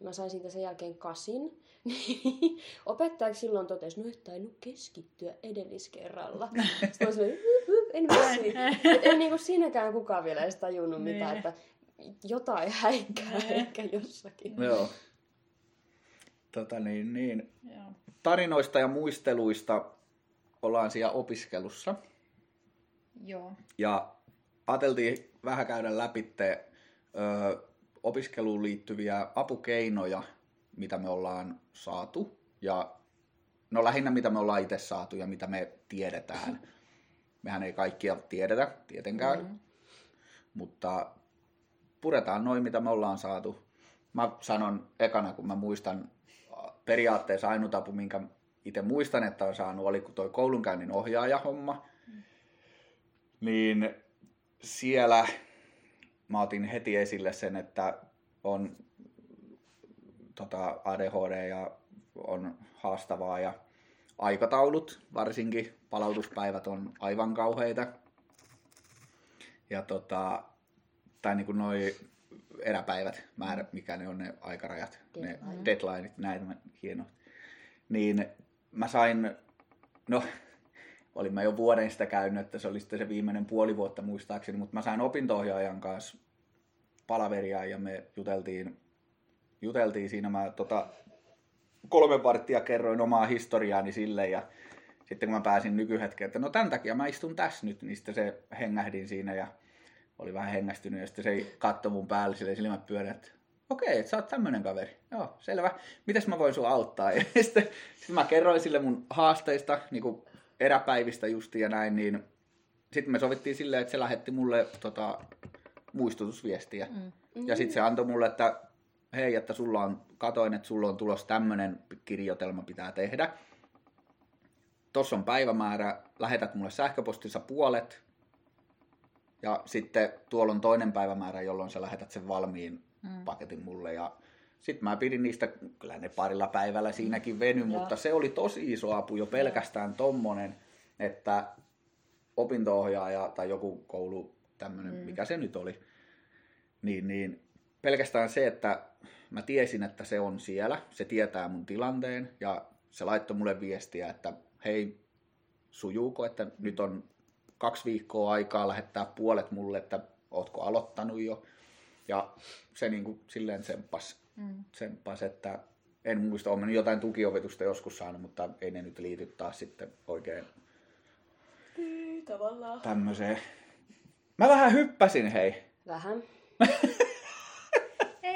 [0.00, 1.42] Mä sain siitä sen jälkeen kasin.
[1.84, 6.48] Niin opettajaksi silloin totesi, no et tainnut keskittyä edelliskerralla.
[6.92, 7.38] Sitten mä olin
[7.92, 8.54] en vissi.
[8.94, 11.38] Et ei niinku siinäkään kukaan vielä edes tajunnut mitään, Nee.
[11.38, 11.52] että
[12.24, 14.62] jotain häikkää ehkä jossakin.
[14.62, 14.88] Joo.
[16.52, 17.52] Tota niin, niin.
[17.70, 17.92] Joo.
[18.22, 19.84] Tarinoista ja muisteluista
[20.62, 21.94] ollaan siellä opiskelussa.
[23.24, 23.52] Joo.
[23.78, 24.14] Ja
[24.66, 27.68] ajateltiin vähän käydä läpi ö,
[28.02, 30.22] opiskeluun liittyviä apukeinoja,
[30.76, 32.38] mitä me ollaan saatu.
[32.60, 32.94] Ja
[33.70, 36.60] no lähinnä mitä me ollaan itse saatu ja mitä me tiedetään.
[37.42, 39.58] Mehän ei kaikkia tiedetä tietenkään, mm-hmm.
[40.54, 41.10] mutta
[42.00, 43.58] puretaan noin, mitä me ollaan saatu.
[44.12, 46.10] Mä sanon ekana, kun mä muistan
[46.84, 48.20] periaatteessa ainut apu, minkä
[48.64, 51.86] itse muistan, että on saanut, oli toi koulunkäynnin ohjaajahomma.
[53.40, 53.94] Niin
[54.62, 55.26] siellä
[56.28, 57.98] mä otin heti esille sen, että
[58.44, 58.76] on
[60.34, 61.70] tota, ADHD ja
[62.14, 63.54] on haastavaa ja
[64.18, 67.86] aikataulut, varsinkin palautuspäivät on aivan kauheita.
[69.70, 70.42] Ja tota,
[71.22, 71.96] tai niin kuin noi
[72.62, 75.64] eräpäivät, määrä, mikä ne on ne aikarajat, ne Deadline.
[75.64, 76.44] deadlineit, näitä
[76.82, 77.04] hieno.
[77.88, 78.26] Niin
[78.72, 79.30] mä sain,
[80.08, 80.22] no
[81.14, 84.58] olin mä jo vuoden sitä käynyt, että se oli sitten se viimeinen puoli vuotta muistaakseni,
[84.58, 86.16] mutta mä sain opinto-ohjaajan kanssa
[87.06, 88.76] palaveria ja me juteltiin,
[89.62, 90.30] juteltiin siinä.
[90.30, 90.88] Mä tota,
[91.88, 94.42] kolme varttia kerroin omaa historiaani sille ja
[95.06, 98.14] sitten kun mä pääsin nykyhetkeen, että no tämän takia mä istun tässä nyt, niin sitten
[98.14, 99.46] se hengähdin siinä ja
[100.18, 103.28] oli vähän hengästynyt ja sitten se katsoi mun päälle sille silmät pyörät, että
[103.70, 104.96] okei, että sä oot tämmönen kaveri.
[105.10, 105.70] Joo, selvä.
[106.06, 107.12] Mitäs mä voin sua auttaa?
[107.18, 110.22] Ja sitten, sitten mä kerroin sille mun haasteista, niin kuin
[110.60, 112.24] eräpäivistä justi ja näin, niin
[112.92, 115.18] sitten me sovittiin silleen, että se lähetti mulle tota,
[115.92, 116.86] muistutusviestiä.
[116.90, 117.12] Mm.
[117.48, 118.60] Ja sitten se antoi mulle, että
[119.12, 123.32] hei, että sulla on, katoin, että sulla on tulos tämmönen kirjoitelma pitää tehdä.
[124.92, 128.02] Tossa on päivämäärä, lähetät mulle sähköpostissa puolet.
[129.42, 133.24] Ja sitten tuolla on toinen päivämäärä, jolloin sä lähetät sen valmiin Mm.
[133.24, 133.94] paketin mulle.
[133.94, 134.12] Ja
[134.60, 135.46] sitten mä pidin niistä,
[135.78, 137.66] kyllä ne parilla päivällä siinäkin veny, Joo.
[137.68, 140.56] mutta se oli tosi iso apu jo pelkästään tommonen,
[140.98, 141.48] että
[142.36, 144.98] opinto-ohjaaja tai joku koulu, tämmönen, Mm.
[145.00, 145.80] mikä se nyt oli,
[146.82, 147.42] niin, niin
[147.82, 148.82] pelkästään se, että
[149.30, 154.08] mä tiesin, että se on siellä, se tietää mun tilanteen ja se laittoi mulle viestiä,
[154.08, 154.32] että
[154.64, 155.00] hei,
[155.70, 157.04] sujuuko, että nyt on
[157.58, 161.42] kaksi viikkoa aikaa lähettää puolet mulle, että ootko aloittanut jo.
[162.08, 162.32] Ja
[162.74, 164.64] se niin kuin silleen tsemppas, Mm.
[164.72, 165.58] tsemppas, että
[166.04, 170.44] en muista, olen jotain tukiopetusta joskus saanut, mutta ei ne nyt liity taas sitten oikein
[171.76, 172.80] Niin, tavallaan.
[172.80, 173.38] tämmöiseen.
[174.36, 175.62] Mä vähän hyppäsin, hei.
[175.86, 176.22] Vähän.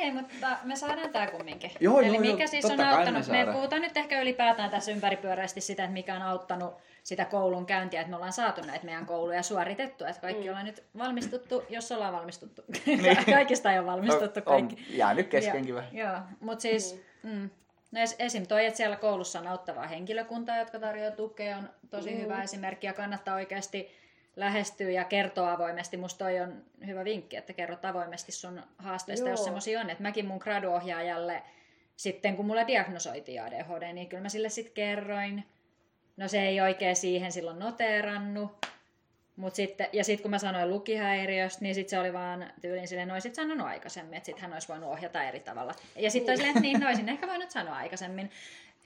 [0.03, 1.71] Ei, mutta me saadaan tää kumminkin.
[1.81, 3.57] Joo, Eli joo, mikä joo, siis totta on me auttanut, me, saadaan.
[3.57, 8.11] puhutaan nyt ehkä ylipäätään tässä ympäripyöräisesti sitä, että mikä on auttanut sitä koulun käyntiä, että
[8.11, 10.49] me ollaan saatu näitä meidän kouluja suoritettu, että kaikki Mm.
[10.49, 12.63] ollaan nyt valmistuttu, jos ollaan valmistuttu.
[12.87, 13.25] Niin.
[13.25, 14.75] Kaikista ei ole valmistuttu kaikki.
[14.91, 15.97] On jäänyt keskenkin vähän.
[15.97, 17.51] Joo, mutta siis mm,
[17.93, 18.47] no es, esim.
[18.47, 22.21] toi, että siellä koulussa on auttavaa henkilökuntaa, jotka tarjoaa tukea, on tosi Mm.
[22.21, 23.91] hyvä esimerkki ja kannattaa oikeasti
[24.37, 25.97] lähestyy ja kertoo avoimesti.
[25.97, 29.33] Musta toi on hyvä vinkki, että kerrot avoimesti sun haasteista, Joo.
[29.33, 29.91] jos semmoisia on.
[29.91, 31.43] Että mäkin mun graduohjaajalle
[31.97, 35.45] sitten kun mulle diagnosoitiin ADHD, niin kyllä mä sille sitten kerroin.
[36.16, 38.66] No se ei oikein siihen silloin noteerannut.
[39.37, 43.09] Mut sitten, ja sitten kun mä sanoin lukihäiriöstä, niin sitten se oli vaan tyylin silleen,
[43.09, 45.74] no olisit sanonut aikaisemmin, että sitten hän olisi voinut ohjata eri tavalla.
[45.97, 46.49] Ja sitten niin.
[46.49, 48.30] että niin, no olisin ehkä voinut sanoa aikaisemmin.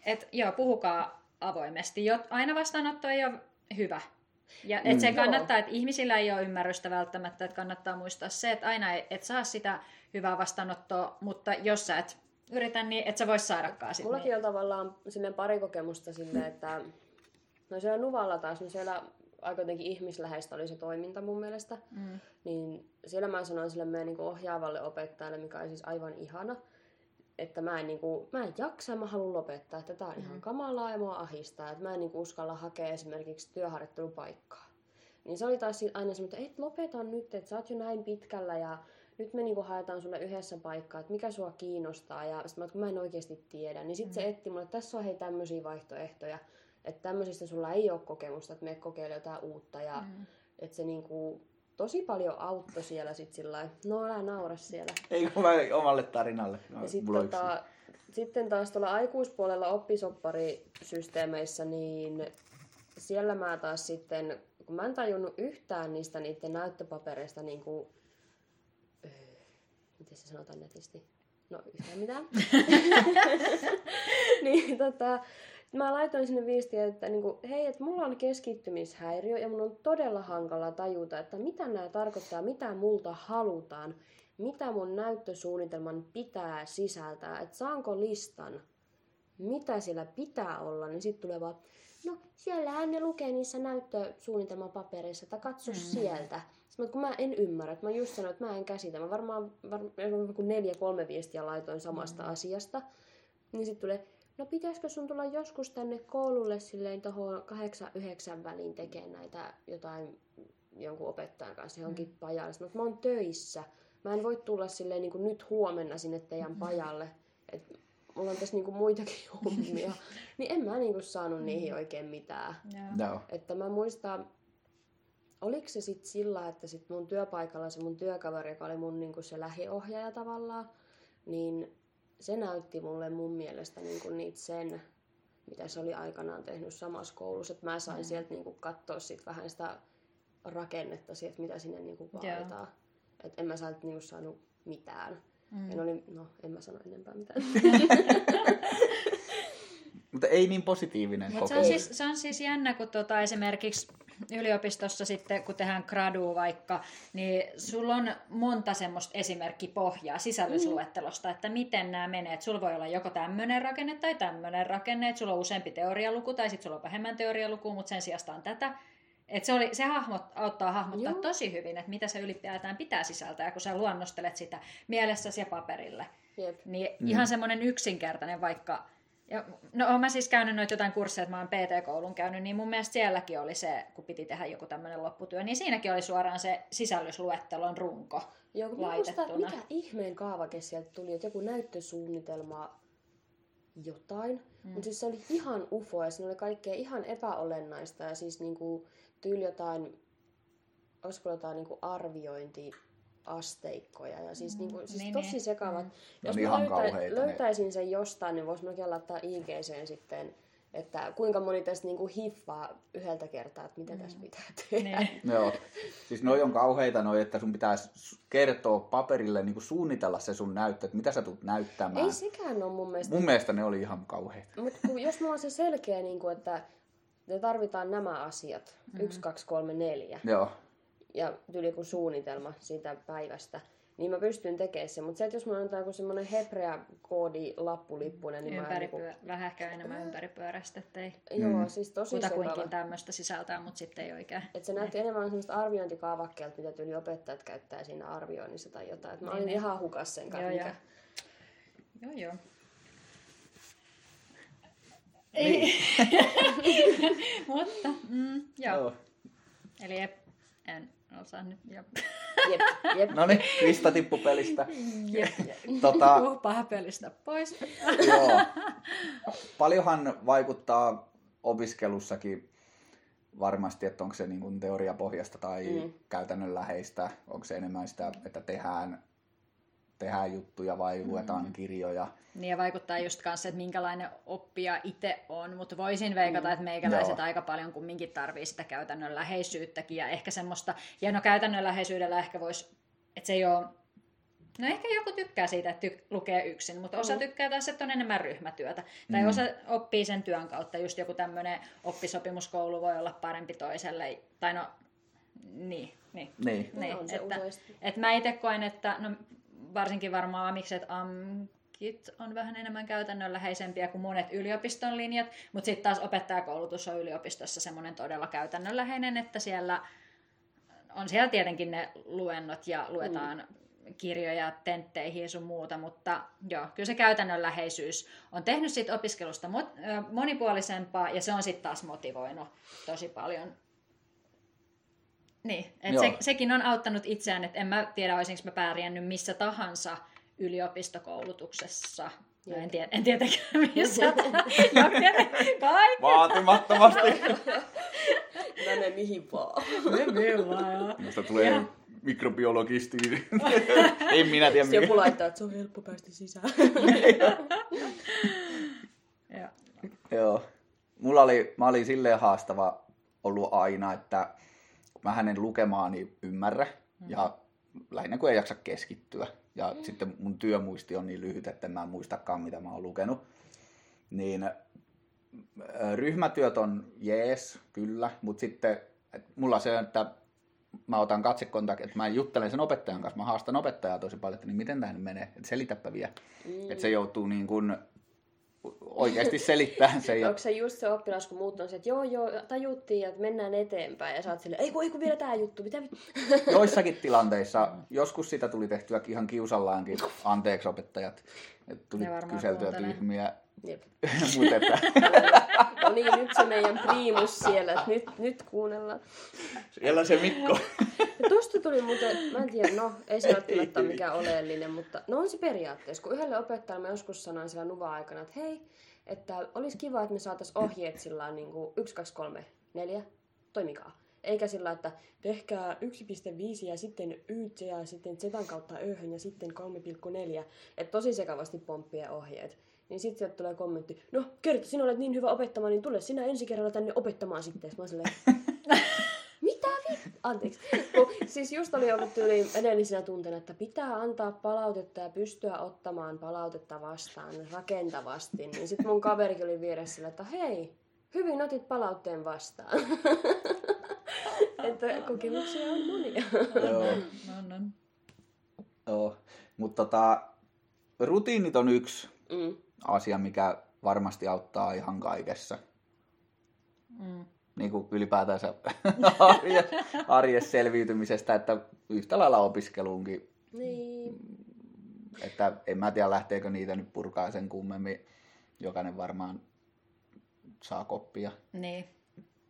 [0.06, 2.04] Että joo, puhukaa avoimesti.
[2.04, 3.34] Jo, aina vastaanotto ei ole
[3.76, 4.00] hyvä.
[4.64, 8.52] Ja et se mm, kannattaa, että ihmisillä ei ole ymmärrystä välttämättä, että kannattaa muistaa se,
[8.52, 9.80] että aina et saa sitä
[10.14, 12.16] hyvää vastaanottoa, mutta jos sä et
[12.52, 14.06] yritä, niin et sä vois saadakaan sitä.
[14.06, 14.36] Mullakin niin.
[14.36, 16.80] on tavallaan silleen pari kokemusta silleen, että
[17.70, 19.02] no siellä Nuvalla taas, niin siellä
[19.42, 21.78] aika jotenkin ihmisläheistä oli se toiminta mun mielestä.
[21.90, 22.20] Mm.
[22.44, 26.56] Niin siellä mä sanoin sille meidän niin ohjaavalle opettajalle, mikä on siis aivan ihana,
[27.38, 30.40] että mä en, niin kuin, mä en jaksa, mä haluan lopettaa, että tää on ihan
[30.40, 34.66] kamalaa ja mua ahistaa, että mä en niin kuin, uskalla hakea esimerkiksi työharjoittelupaikkaa.
[35.24, 38.04] Niin se oli taas aina semmoinen, että et lopeta nyt, että sä oot jo näin
[38.04, 38.78] pitkällä ja
[39.18, 42.24] nyt me niinku haetaan sulle yhdessä paikkaa, että mikä sua kiinnostaa.
[42.24, 44.14] Ja sitten mä, kun mä en oikeasti tiedä, niin sitten mm.
[44.14, 46.38] se etti mulle, että tässä on hei tämmöisiä vaihtoehtoja
[46.86, 50.26] että tämmöisistä sulla ei ole kokemusta, että me kokeile jotain uutta ja mm.
[50.58, 51.40] että se niinku
[51.76, 54.92] tosi paljon auttoi siellä sit sillä no älä naura siellä.
[55.10, 56.58] Ei kun mä omalle tarinalle.
[56.70, 57.62] No, ja sit tota,
[58.12, 62.26] sitten taas tuolla aikuispuolella oppisopparisysteemeissä, niin
[62.98, 67.86] siellä mä taas sitten, kun mä en tajunnut yhtään niistä niiden näyttöpapereista, niin kuin,
[69.04, 69.10] öö,
[69.98, 71.02] miten se sanotaan netisti?
[71.50, 72.28] No yhtään mitään.
[74.44, 75.20] niin tota,
[75.72, 80.22] mä laitoin sinne viestiä, että niinku, hei, että mulla on keskittymishäiriö ja mun on todella
[80.22, 83.94] hankala tajuta, että mitä nämä tarkoittaa, mitä multa halutaan,
[84.38, 88.60] mitä mun näyttösuunnitelman pitää sisältää, että saanko listan,
[89.38, 91.56] mitä siellä pitää olla, niin sitten tulee vaan,
[92.06, 95.76] no siellähän ne lukee niissä näyttösuunnitelmapapereissa, että katso mm.
[95.76, 96.40] sieltä.
[96.68, 99.52] Sitten kun mä en ymmärrä, että mä just sanoin, että mä en käsitä, mä varmaan,
[99.70, 102.28] varmaan neljä kolme viestiä laitoin samasta mm.
[102.28, 102.82] asiasta,
[103.52, 104.06] niin sitten tulee,
[104.38, 107.44] no pitäisikö sun tulla joskus tänne koululle silleen tuohon
[108.40, 110.18] 8-9 väliin tekemään näitä jotain
[110.76, 112.16] jonkun opettajan kanssa johonkin mm.
[112.20, 112.52] pajalle.
[112.52, 113.64] Sanoin, että mä oon töissä.
[114.04, 116.58] Mä en voi tulla silleen niin kuin nyt huomenna sinne teidän mm.
[116.58, 117.10] pajalle.
[117.52, 117.80] Et
[118.14, 119.92] mulla on tässä niin kuin muitakin hommia.
[120.38, 121.46] niin en mä niin kuin saanut mm.
[121.46, 122.56] niihin oikein mitään.
[122.74, 122.96] Yeah.
[122.96, 123.20] No.
[123.28, 124.30] Että mä muistan,
[125.40, 129.12] oliko se sitten sillä, että sit mun työpaikalla se mun työkaveri, joka oli mun niin
[129.12, 130.70] kuin se lähiohjaaja tavallaan,
[131.26, 131.76] niin
[132.20, 134.82] se näytti mulle mun mielestä niin kuin niitä sen,
[135.50, 137.52] mitä se oli aikanaan tehnyt samassa koulussa.
[137.52, 138.04] Että mä sain mm.
[138.04, 139.78] sieltä niin kuin katsoa sit vähän sitä
[140.44, 142.68] rakennetta siitä, mitä sinne niin kuin vaaditaan.
[143.24, 145.22] Että en mä sieltä niin kuin saanut mitään.
[145.50, 145.70] Mm.
[145.70, 147.42] En oli, no, en mä sano enempää mitään.
[150.12, 153.86] Mutta ei niin positiivinen Mut se, on siis, se on siis jännä, kun tuota, esimerkiksi
[154.32, 161.90] yliopistossa sitten, kun tehdään gradua vaikka, niin sulla on monta semmoista esimerkkipohjaa sisällysluettelosta, että miten
[161.92, 162.32] nämä menee.
[162.32, 166.34] Että sulla voi olla joko tämmöinen rakenne tai tämmöinen rakenne, että sulla on useampi teorialuku
[166.34, 168.72] tai sitten sulla on vähemmän teorialuku, mutta sen sijasta on tätä.
[169.28, 171.22] Et se, oli, se hahmot, auttaa hahmottaa Joo.
[171.22, 174.58] tosi hyvin, että mitä se ylipäätään pitää sisältää, kun sä luonnostelet sitä
[174.88, 176.06] mielessäsi ja paperille.
[176.36, 176.60] Jep.
[176.64, 177.08] Niin mm.
[177.08, 178.86] ihan semmoinen yksinkertainen vaikka
[179.30, 182.56] ja, no olen mä siis käynyt noita jotain kursseja, että mä oon PT-koulun käynyt, niin
[182.56, 186.40] mun mielestä sielläkin oli se, kun piti tehdä joku tämmöinen lopputyö, niin siinäkin oli suoraan
[186.40, 188.22] se sisällysluettelon runko
[188.54, 189.50] Joo, laitettuna.
[189.50, 192.80] mikä ihmeen kaavake sieltä tuli, että joku näyttösuunnitelma
[193.84, 194.42] jotain.
[194.64, 194.70] Mm.
[194.70, 198.86] Mutta siis se oli ihan ufo ja siinä oli kaikkea ihan epäolennaista ja siis niinku
[199.20, 199.98] tyyli jotain,
[201.04, 202.70] olisiko jotain niinku arviointi
[203.26, 204.20] asteikkoja.
[204.20, 205.40] Ja siis, mm, niin kuin, siis niin, tosi niin.
[205.40, 205.84] sekavat.
[205.84, 205.90] Mm.
[206.22, 210.34] Jos mä löytä, löytäisin sen jostain, niin vois melkein laittaa IGCen sitten,
[210.74, 214.00] että kuinka moni tästä niin kuin hiffaa yhdeltä kertaa, että mitä mm.
[214.00, 214.98] tässä pitää tehdä.
[214.98, 215.20] Niin.
[215.24, 215.52] Joo.
[216.08, 217.90] Siis noi on kauheita noi, että sun pitäisi
[218.30, 222.04] kertoa paperille, niin kuin suunnitella se sun näyttö, että mitä sä tulet näyttämään.
[222.06, 223.14] Ei sekään ole mun mielestä.
[223.14, 224.62] Mun mielestä ne oli ihan kauheita.
[224.62, 226.62] Mutta jos mulla on se selkeä, niin kuin, että
[227.26, 229.00] me tarvitaan nämä asiat, mm.
[229.00, 230.20] yksi, kaksi, kolme, neljä.
[230.24, 230.50] Joo
[231.16, 233.60] ja tuli joku suunnitelma siitä päivästä,
[233.96, 235.04] niin mä pystyn tekemään sen.
[235.04, 239.06] Mutta se, että jos mä antaa joku semmoinen hebrea-koodi lappulippunen, niin Ympäripyö- mä...
[239.06, 239.26] Niinku...
[239.26, 241.12] Vähän ehkä enemmän ympäripyöräistä, ettei...
[241.30, 241.66] Joo, mm.
[241.66, 244.42] siis tosi Kutakuinkin tämmöistä sisältää, mutta sitten ei oikein.
[244.54, 249.14] Et se näytti enemmän semmoista arviointikaavakkeelta, mitä tyyli opettajat käyttää siinä arvioinnissa tai jotain.
[249.14, 249.56] Et mä niin, olin niin.
[249.56, 250.52] ihan hukas sen kanssa.
[250.52, 250.74] Joo, mikä...
[252.02, 252.12] joo.
[252.12, 252.34] joo, joo.
[255.32, 255.74] Niin.
[257.48, 258.76] mutta, mm, joo.
[258.76, 258.92] joo.
[259.84, 259.98] Eli
[260.66, 261.58] en osaa nyt.
[261.70, 261.86] Jep.
[262.50, 262.60] Jep,
[262.96, 263.10] jep.
[263.10, 264.66] No niin, Krista tippu pelistä.
[265.06, 265.80] Jep, jep.
[265.80, 267.60] Tota, paha pelistä pois.
[268.06, 268.40] joo.
[269.58, 271.12] Paljonhan vaikuttaa
[271.42, 272.50] opiskelussakin
[273.38, 275.92] varmasti, että onko se niin kuin teoriapohjasta tai mm.
[276.08, 279.02] käytännönläheistä, onko se enemmän sitä, että tehdään,
[279.98, 282.06] tehdään juttuja vai luetaan kirjoja.
[282.34, 286.52] Niin ja vaikuttaa just kanssa, että minkälainen oppija itse on, mutta voisin veikata, Mm.
[286.52, 287.24] että meikäläiset Joo.
[287.26, 292.76] aika paljon kumminkin tarvii sitä käytännönläheisyyttäkin ja ehkä semmoista, ja no käytännönläheisyydellä ehkä voisi,
[293.16, 293.66] että se ei ole,
[294.58, 297.18] no ehkä joku tykkää siitä, että ty- lukee yksin, mutta osa Mm.
[297.18, 298.82] tykkää taas, että on enemmän ryhmätyötä.
[299.12, 299.28] Tai Mm.
[299.28, 304.66] osa oppii sen työn kautta, just joku tämmöinen oppisopimuskoulu voi olla parempi toiselle, tai no,
[305.54, 306.32] niin, niin.
[306.44, 306.70] Niin.
[306.74, 307.76] No, Niin, on se että- useasti.
[307.82, 309.10] Et mä itse koen, että no,
[309.76, 315.98] varsinkin varmaan amikset AMKit on vähän enemmän käytännönläheisempiä kuin monet yliopiston linjat, mutta sitten taas
[315.98, 319.82] opettajakoulutus on yliopistossa semmoinen todella käytännönläheinen, että siellä
[320.94, 323.94] on siellä tietenkin ne luennot ja luetaan mm.
[323.94, 329.50] kirjoja tentteihin ja sun muuta, mutta joo, kyllä se käytännönläheisyys on tehnyt siitä opiskelusta
[330.10, 332.48] monipuolisempaa ja se on sitten taas motivoinut
[332.86, 333.56] tosi paljon
[335.46, 336.02] niin, että Joo.
[336.02, 339.96] se, sekin on auttanut itseään, että en mä tiedä, olisinko mä pärjännyt missä tahansa
[340.38, 342.10] yliopistokoulutuksessa.
[342.46, 342.70] No, en, Jep.
[342.70, 344.02] tiedä, en tietenkään missä.
[345.60, 346.02] Kaikki.
[346.02, 347.00] Vaatimattomasti.
[348.66, 349.62] Mene mihin vaan.
[350.98, 351.62] Musta tulee
[352.02, 352.96] mikrobiologisti.
[354.12, 354.80] en minä tiedä mikä.
[354.80, 356.50] Joku laittaa, että se on helppo päästä sisään.
[359.38, 359.48] Joo.
[360.10, 360.42] Joo.
[361.00, 362.84] Mulla oli, mä olin silleen haastava
[363.24, 364.34] ollut aina, että
[365.06, 366.66] mä hänen lukemaani ymmärrä
[367.06, 367.38] ja
[367.90, 369.26] lähinnä kun ei jaksa keskittyä.
[369.54, 369.84] Ja mm.
[369.84, 373.22] sitten mun työmuisti on niin lyhyt, että en mä muistakaan mitä mä oon lukenut.
[374.10, 374.50] Niin
[375.94, 378.80] ryhmätyöt on jees, kyllä, mutta sitten
[379.36, 380.10] mulla se, että
[380.86, 384.46] mä otan katsekontaktin, että mä juttelen sen opettajan kanssa, mä haastan opettajaa tosi paljon, että
[384.46, 386.12] niin miten tämä nyt menee, että selitäpä vielä.
[386.44, 386.70] Mm.
[386.70, 387.76] Että se joutuu niin kuin
[388.96, 390.20] oikeasti selittämään sen.
[390.20, 390.28] Ja...
[390.28, 393.54] Onko se just se oppilas, kun muut on se, että joo, joo, tajuttiin, että mennään
[393.54, 394.16] eteenpäin.
[394.16, 395.82] Ja sä oot silleen, ei kun, ei kun vielä tää juttu, mitä.
[396.52, 401.24] Joissakin tilanteissa, joskus sitä tuli tehtyä ihan kiusallaankin, anteeksi opettajat,
[401.68, 402.92] että tuli kyseltyä kuuntelee.
[402.92, 403.32] tyhmiä,
[403.64, 403.82] Jep.
[404.36, 404.78] mutta että
[405.82, 409.00] No niin, nyt se meidän priimus siellä, että nyt, nyt kuunnellaan.
[409.70, 410.58] siellä se Mikko.
[410.98, 415.02] Ja tosta tuli muuten, mä en tiedä, no ei se välttämättä ole mikään oleellinen, mutta
[415.08, 416.02] no on se periaatteessa.
[416.02, 418.62] Kun yhdelle opettajalle mä joskus sanoin siellä nuva-aikana, että hei,
[419.06, 422.44] että olisi kiva, että me saatais ohjeet sillä niin kuin 1, 2, 3,
[422.74, 423.02] 4,
[423.52, 423.98] toimikaa.
[424.24, 429.50] Eikä sillä, että tehkää 1.5 ja sitten YT ja sitten Zetan kautta öhön ja sitten
[429.50, 430.44] 3.4.
[430.76, 432.58] Että tosi sekavasti pomppien ohjeet.
[432.88, 436.24] Niin sitten sieltä tulee kommentti, no Kerttu, sinä olet niin hyvä opettamaan, niin tule sinä
[436.24, 437.70] ensi kerralla tänne opettamaan sitten.
[437.78, 438.12] Mä silleen.
[440.26, 440.60] Anteeksi.
[440.94, 446.18] Kun, siis just oli ollut tyyli edellisenä tunteina, että pitää antaa palautetta ja pystyä ottamaan
[446.18, 448.46] palautetta vastaan rakentavasti.
[448.46, 450.74] Niin sitten mun kaverikin oli vieressä sillä, että hei,
[451.14, 452.80] hyvin otit palautteen vastaan.
[454.68, 456.22] että kokemuksia on monia.
[456.70, 456.82] Joo,
[457.38, 457.72] On, on.
[458.86, 459.16] joo.
[459.56, 460.22] Mutta tota,
[460.98, 462.56] rutiinit on yksi Mm.
[462.84, 465.58] asia, mikä varmasti auttaa ihan kaikessa.
[466.98, 467.24] Mm.
[467.56, 468.54] Niin kuin ylipäätänsä
[469.18, 469.64] arjes,
[470.08, 474.16] arjes selviytymisestä, että yhtä lailla opiskeluunkin Niin.
[475.22, 478.00] Että en mä tiedä, lähteekö niitä nyt purkaa sen kummemmin.
[478.60, 479.40] Jokainen varmaan
[480.62, 481.84] saa koppia, Niin.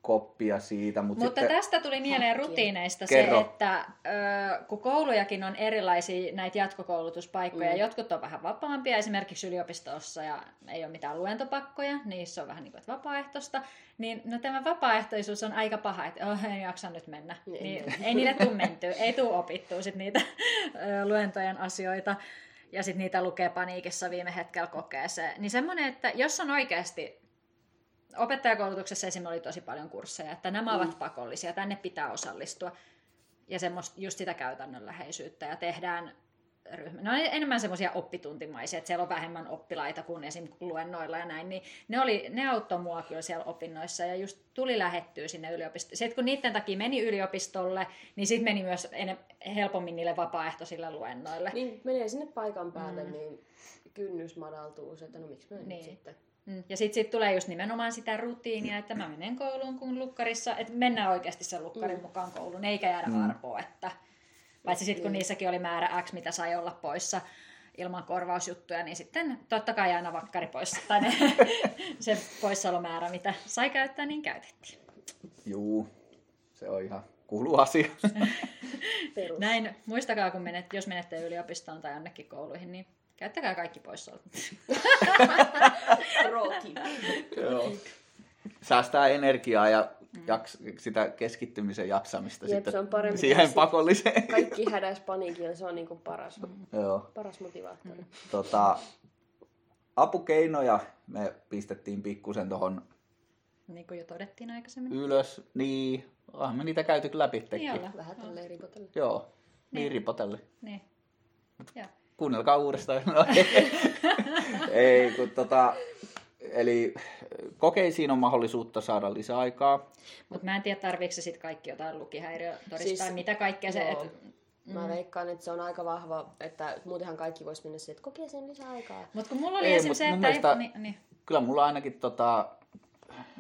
[0.07, 1.03] Koppia siitä.
[1.03, 3.39] Mutta, Mutta sitten, tästä tuli mieleen rutiineista Kerro.
[3.41, 7.77] se, että ö, kun koulujakin on erilaisia näitä jatkokoulutuspaikkoja, Mm.
[7.77, 12.73] jotkut on vähän vapaampia, esimerkiksi yliopistossa ja ei ole mitään luentopakkoja, niissä on vähän niin
[12.73, 13.63] kuin että vapaaehtoista,
[13.99, 17.37] niin no tämä vapaaehtoisuus on aika paha, että oh, en jaksa nyt mennä.
[17.47, 17.63] Niin.
[17.63, 20.21] Niin, ei niille tule mentyä, ei tule opittua sit niitä
[20.75, 22.17] ö, luentojen asioita
[22.73, 25.33] ja sitten niitä lukee paniikissa viime hetkellä kokeeseen.
[25.39, 27.26] Niin semmoinen, että jos on oikeasti
[28.19, 30.81] opettajakoulutuksessa esimerkiksi oli tosi paljon kursseja, että nämä Mm.
[30.81, 32.73] ovat pakollisia, tänne pitää osallistua.
[33.49, 36.13] Ja semmoista, just sitä käytännönläheisyyttä ja tehdään
[36.75, 37.01] ryhmä.
[37.03, 40.49] Ne on enemmän semmoisia oppituntimaisia, että siellä on vähemmän oppilaita kuin esim.
[40.61, 44.79] luennoilla ja näin, niin ne, oli, ne auttoi mua kyllä siellä opinnoissa ja just tuli
[44.79, 45.97] lähettyä sinne yliopistoon.
[45.97, 47.87] Sitten kun niiden takia meni yliopistolle,
[48.17, 51.51] niin sitten meni myös enem- helpommin niille vapaaehtoisille luennoille.
[51.55, 53.13] niin menee sinne paikan päälle, Mm.
[53.13, 53.45] niin
[53.95, 55.69] kynnys madaltuu että no miksi mä Niin.
[55.69, 56.17] nyt sitten.
[56.47, 56.65] Mm.
[56.69, 60.73] Ja sitten sit tulee just nimenomaan sitä rutiinia, että mä menen kouluun kun lukkarissa, että
[60.73, 62.03] mennään oikeasti sen lukkarin Mm.
[62.03, 63.25] mukaan kouluun, eikä jäädä Mm.
[63.31, 63.59] arpoa.
[63.61, 63.91] Että,
[64.65, 65.19] paitsi sitten kun Niin.
[65.19, 67.21] niissäkin oli määrä X, mitä sai olla poissa
[67.79, 71.13] ilman korvausjuttuja, niin sitten totta kai aina vakkari pois, tai ne,
[72.01, 74.79] se poissaolomäärä, mitä sai käyttää, niin käytettiin.
[75.47, 75.89] juu,
[76.55, 77.87] se on ihan kuulu asia.
[79.39, 82.87] Näin, muistakaa, kun menet, jos menette yliopistoon tai jonnekin kouluihin, niin
[83.17, 84.23] käyttäkää kaikki poissaolot.
[86.29, 86.77] Pro tip.
[87.37, 87.73] Joo.
[88.63, 90.23] Säästää energiaa ja Mm.
[90.27, 94.27] jaks, sitä keskittymisen jaksamista Jep, sitten se on parempi siihen kuin pakolliseen.
[94.27, 96.41] Kaikki hädäis paniikilla, se on niinku paras,
[96.73, 97.11] Joo.
[97.15, 98.05] paras motivaattori.
[98.31, 98.79] Tota,
[99.97, 102.83] apukeinoja me pistettiin pikkusen tuohon
[103.69, 104.93] Niin kuin jo todettiin aikaisemmin.
[104.93, 105.41] ylös.
[105.55, 107.67] Niin, ah, me niitä käyty läpi tekin.
[107.67, 107.79] Joo.
[107.97, 108.89] Vähän tälleen ripotella.
[108.95, 109.19] Joo,
[109.71, 109.93] niin, Niin.
[109.93, 110.41] ripotelle.
[110.63, 110.81] Niin.
[112.17, 113.03] Kuunnelkaa uudestaan.
[113.07, 113.71] No, ei,
[115.03, 115.75] ei, kun tota,
[116.53, 116.95] eli
[117.59, 119.91] kokeisiin on mahdollisuutta saada lisäaikaa.
[120.29, 123.91] Mutta mä en tiedä, tarviiko se sitten kaikki jotain lukihäiriötodistaa, Siis- siis, mitä kaikkea se...
[123.91, 123.99] Et,
[124.75, 128.29] Mä veikkaan, että se on aika vahva, että muutenhan kaikki vois mennä siihen, että kokee
[128.29, 129.05] sen lisäaikaa.
[129.15, 129.89] mutta kun mulla oli Ei, esim.
[129.89, 130.17] mut se, että...
[130.21, 130.95] mielestä- Ei, niin, niin.
[131.27, 132.49] Kyllä mulla ainakin tota,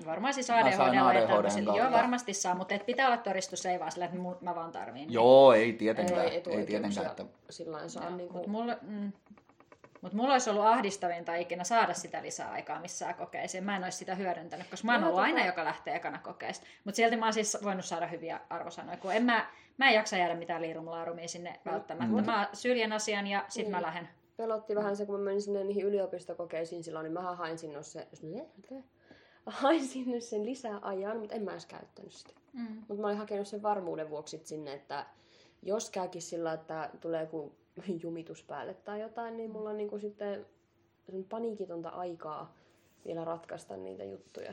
[0.06, 1.76] Varmaan siis Mä sain ADHD ja tämmöisillä.
[1.76, 5.12] Joo, varmasti saa, mutta et pitää olla todistus, ei vaan sillä, että mä vaan tarviin.
[5.12, 8.32] joo, ei tietenkään, Ei ei, ei tietenkään, että sillä lailla saa Joo, niinku...
[8.32, 9.12] Mutta mulla, mm,
[10.00, 13.64] mut mulla olisi ollut ahdistavinta ikinä saada sitä lisäaikaa missään kokeisiin.
[13.64, 16.66] Mä en olisi sitä hyödyntänyt, koska mä oon No, ollut aina, joka lähtee ekana kokeista.
[16.84, 19.46] Mutta silti mä oon siis voinut saada hyviä arvosanoja, kun en mä,
[19.78, 22.16] mä en jaksa jäädä mitään liirumlaarumia sinne välttämättä.
[22.20, 22.26] Mm.
[22.26, 23.86] Mä syljän asian ja sit mä Niin.
[23.86, 24.08] lähden.
[24.36, 28.06] Pelotti vähän se, kun mä menin sinne niihin yliopistokokeisiin silloin, niin mä hain sinne se...
[29.46, 32.32] Hain sinne sen lisäajan, mutta en mä edes käyttänyt sitä.
[32.52, 32.84] Mm.
[32.88, 35.06] Mutta mä olin hakenut sen varmuuden vuoksi sinne, että
[35.62, 37.52] jos käykin sillä, että tulee joku
[38.02, 40.46] jumitus päälle tai jotain, niin mulla on niinku sitten
[41.06, 42.54] sen paniikitonta aikaa
[43.04, 44.52] vielä ratkaista niitä juttuja.